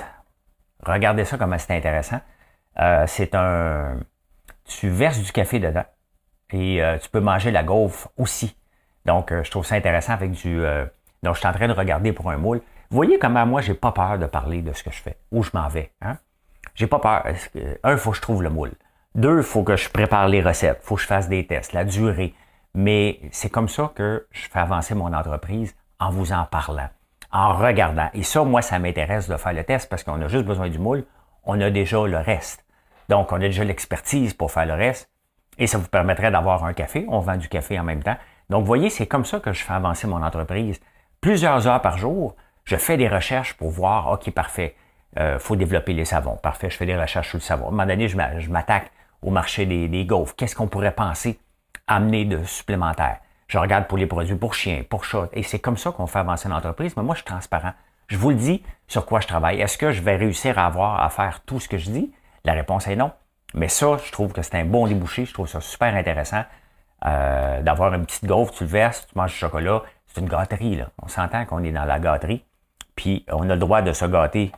regardez 0.85 1.25
ça 1.25 1.37
comme 1.37 1.57
c'est 1.57 1.75
intéressant. 1.75 2.19
Euh, 2.79 3.07
c'est 3.07 3.33
un. 3.33 3.97
Tu 4.65 4.89
verses 4.89 5.19
du 5.19 5.31
café 5.31 5.59
dedans 5.59 5.85
et 6.51 6.83
euh, 6.83 6.97
tu 6.97 7.09
peux 7.09 7.19
manger 7.19 7.51
la 7.51 7.63
gaufre 7.63 8.09
aussi. 8.17 8.55
Donc, 9.05 9.31
euh, 9.31 9.43
je 9.43 9.51
trouve 9.51 9.65
ça 9.65 9.75
intéressant 9.75 10.13
avec 10.13 10.31
du. 10.31 10.61
donc, 11.23 11.35
je 11.35 11.39
suis 11.39 11.47
en 11.47 11.53
train 11.53 11.67
de 11.67 11.73
regarder 11.73 12.13
pour 12.13 12.29
un 12.31 12.37
moule. 12.37 12.61
Vous 12.89 12.95
voyez 12.95 13.19
comment 13.19 13.45
moi, 13.45 13.61
j'ai 13.61 13.75
pas 13.75 13.91
peur 13.91 14.17
de 14.17 14.25
parler 14.25 14.61
de 14.61 14.73
ce 14.73 14.83
que 14.83 14.91
je 14.91 15.01
fais, 15.01 15.17
où 15.31 15.43
je 15.43 15.51
m'en 15.53 15.67
vais. 15.67 15.91
Hein? 16.01 16.17
J'ai 16.75 16.87
pas 16.87 16.99
peur. 16.99 17.23
Un, 17.83 17.91
il 17.91 17.97
faut 17.97 18.11
que 18.11 18.17
je 18.17 18.21
trouve 18.21 18.41
le 18.41 18.49
moule. 18.49 18.71
Deux, 19.15 19.37
il 19.37 19.43
faut 19.43 19.63
que 19.63 19.75
je 19.75 19.89
prépare 19.89 20.27
les 20.27 20.41
recettes, 20.41 20.79
il 20.83 20.85
faut 20.85 20.95
que 20.95 21.01
je 21.01 21.07
fasse 21.07 21.27
des 21.29 21.45
tests, 21.45 21.73
la 21.73 21.83
durée. 21.83 22.33
Mais 22.73 23.19
c'est 23.31 23.49
comme 23.49 23.69
ça 23.69 23.91
que 23.95 24.27
je 24.31 24.47
fais 24.49 24.59
avancer 24.59 24.95
mon 24.95 25.13
entreprise 25.13 25.75
en 25.99 26.11
vous 26.11 26.31
en 26.31 26.45
parlant, 26.45 26.89
en 27.31 27.53
regardant. 27.53 28.09
Et 28.13 28.23
ça, 28.23 28.43
moi, 28.43 28.61
ça 28.61 28.79
m'intéresse 28.79 29.27
de 29.27 29.35
faire 29.37 29.53
le 29.53 29.63
test 29.63 29.89
parce 29.89 30.03
qu'on 30.03 30.21
a 30.21 30.27
juste 30.27 30.45
besoin 30.45 30.69
du 30.69 30.79
moule. 30.79 31.03
On 31.43 31.59
a 31.61 31.69
déjà 31.69 32.05
le 32.05 32.17
reste. 32.17 32.65
Donc, 33.09 33.31
on 33.31 33.37
a 33.37 33.39
déjà 33.39 33.63
l'expertise 33.63 34.33
pour 34.33 34.51
faire 34.51 34.65
le 34.65 34.73
reste. 34.73 35.09
Et 35.59 35.67
ça 35.67 35.77
vous 35.77 35.87
permettrait 35.87 36.31
d'avoir 36.31 36.63
un 36.63 36.73
café. 36.73 37.05
On 37.09 37.19
vend 37.19 37.37
du 37.37 37.47
café 37.47 37.79
en 37.79 37.83
même 37.83 38.01
temps. 38.01 38.17
Donc, 38.49 38.61
vous 38.61 38.67
voyez, 38.67 38.89
c'est 38.89 39.05
comme 39.05 39.25
ça 39.25 39.39
que 39.39 39.53
je 39.53 39.63
fais 39.63 39.73
avancer 39.73 40.07
mon 40.07 40.23
entreprise. 40.23 40.79
Plusieurs 41.21 41.67
heures 41.67 41.81
par 41.81 41.97
jour, 41.97 42.35
je 42.63 42.77
fais 42.77 42.97
des 42.97 43.07
recherches 43.07 43.53
pour 43.53 43.69
voir, 43.69 44.11
OK, 44.11 44.31
parfait, 44.31 44.75
il 45.15 45.21
euh, 45.21 45.39
faut 45.39 45.55
développer 45.55 45.93
les 45.93 46.05
savons. 46.05 46.37
Parfait, 46.37 46.69
je 46.69 46.77
fais 46.77 46.85
des 46.85 46.97
recherches 46.97 47.29
sur 47.29 47.37
le 47.37 47.43
savon. 47.43 47.65
À 47.65 47.67
un 47.67 47.71
moment 47.71 47.85
donné, 47.85 48.07
je 48.07 48.49
m'attaque 48.49 48.91
au 49.21 49.31
marché 49.31 49.65
des, 49.65 49.87
des 49.87 50.05
gaufres. 50.05 50.35
Qu'est-ce 50.35 50.55
qu'on 50.55 50.67
pourrait 50.67 50.93
penser 50.93 51.39
amener 51.87 52.25
de 52.25 52.43
supplémentaire? 52.43 53.17
Je 53.47 53.57
regarde 53.57 53.87
pour 53.87 53.97
les 53.97 54.05
produits 54.05 54.35
pour 54.35 54.53
chiens, 54.53 54.83
pour 54.87 55.03
chats. 55.03 55.27
Et 55.33 55.43
c'est 55.43 55.59
comme 55.59 55.77
ça 55.77 55.91
qu'on 55.91 56.07
fait 56.07 56.19
avancer 56.19 56.47
l'entreprise. 56.47 56.95
Mais 56.95 57.03
moi, 57.03 57.15
je 57.15 57.21
suis 57.21 57.25
transparent. 57.25 57.73
Je 58.07 58.17
vous 58.17 58.29
le 58.29 58.35
dis 58.35 58.63
sur 58.87 59.05
quoi 59.05 59.19
je 59.19 59.27
travaille. 59.27 59.59
Est-ce 59.59 59.77
que 59.77 59.91
je 59.91 60.01
vais 60.01 60.15
réussir 60.15 60.57
à 60.57 60.67
avoir 60.67 61.01
à 61.01 61.09
faire 61.09 61.41
tout 61.41 61.59
ce 61.59 61.67
que 61.67 61.77
je 61.77 61.89
dis? 61.89 62.13
La 62.45 62.53
réponse 62.53 62.87
est 62.87 62.95
non. 62.95 63.11
Mais 63.53 63.67
ça, 63.67 63.97
je 64.03 64.11
trouve 64.11 64.31
que 64.31 64.41
c'est 64.41 64.55
un 64.55 64.65
bon 64.65 64.87
débouché. 64.87 65.25
Je 65.25 65.33
trouve 65.33 65.47
ça 65.47 65.61
super 65.61 65.95
intéressant 65.95 66.43
euh, 67.05 67.61
d'avoir 67.61 67.93
une 67.93 68.05
petite 68.05 68.25
gaufre. 68.25 68.53
Tu 68.53 68.63
le 68.63 68.69
verses, 68.69 69.07
tu 69.07 69.17
manges 69.17 69.31
du 69.31 69.37
chocolat. 69.37 69.83
C'est 70.07 70.21
une 70.21 70.29
gâterie. 70.29 70.75
Là. 70.75 70.89
On 71.01 71.07
s'entend 71.07 71.45
qu'on 71.45 71.63
est 71.63 71.71
dans 71.71 71.85
la 71.85 71.99
gâterie. 71.99 72.43
Puis 72.95 73.25
on 73.31 73.49
a 73.49 73.53
le 73.53 73.59
droit 73.59 73.81
de 73.81 73.93
se 73.93 74.05
gâter 74.05 74.51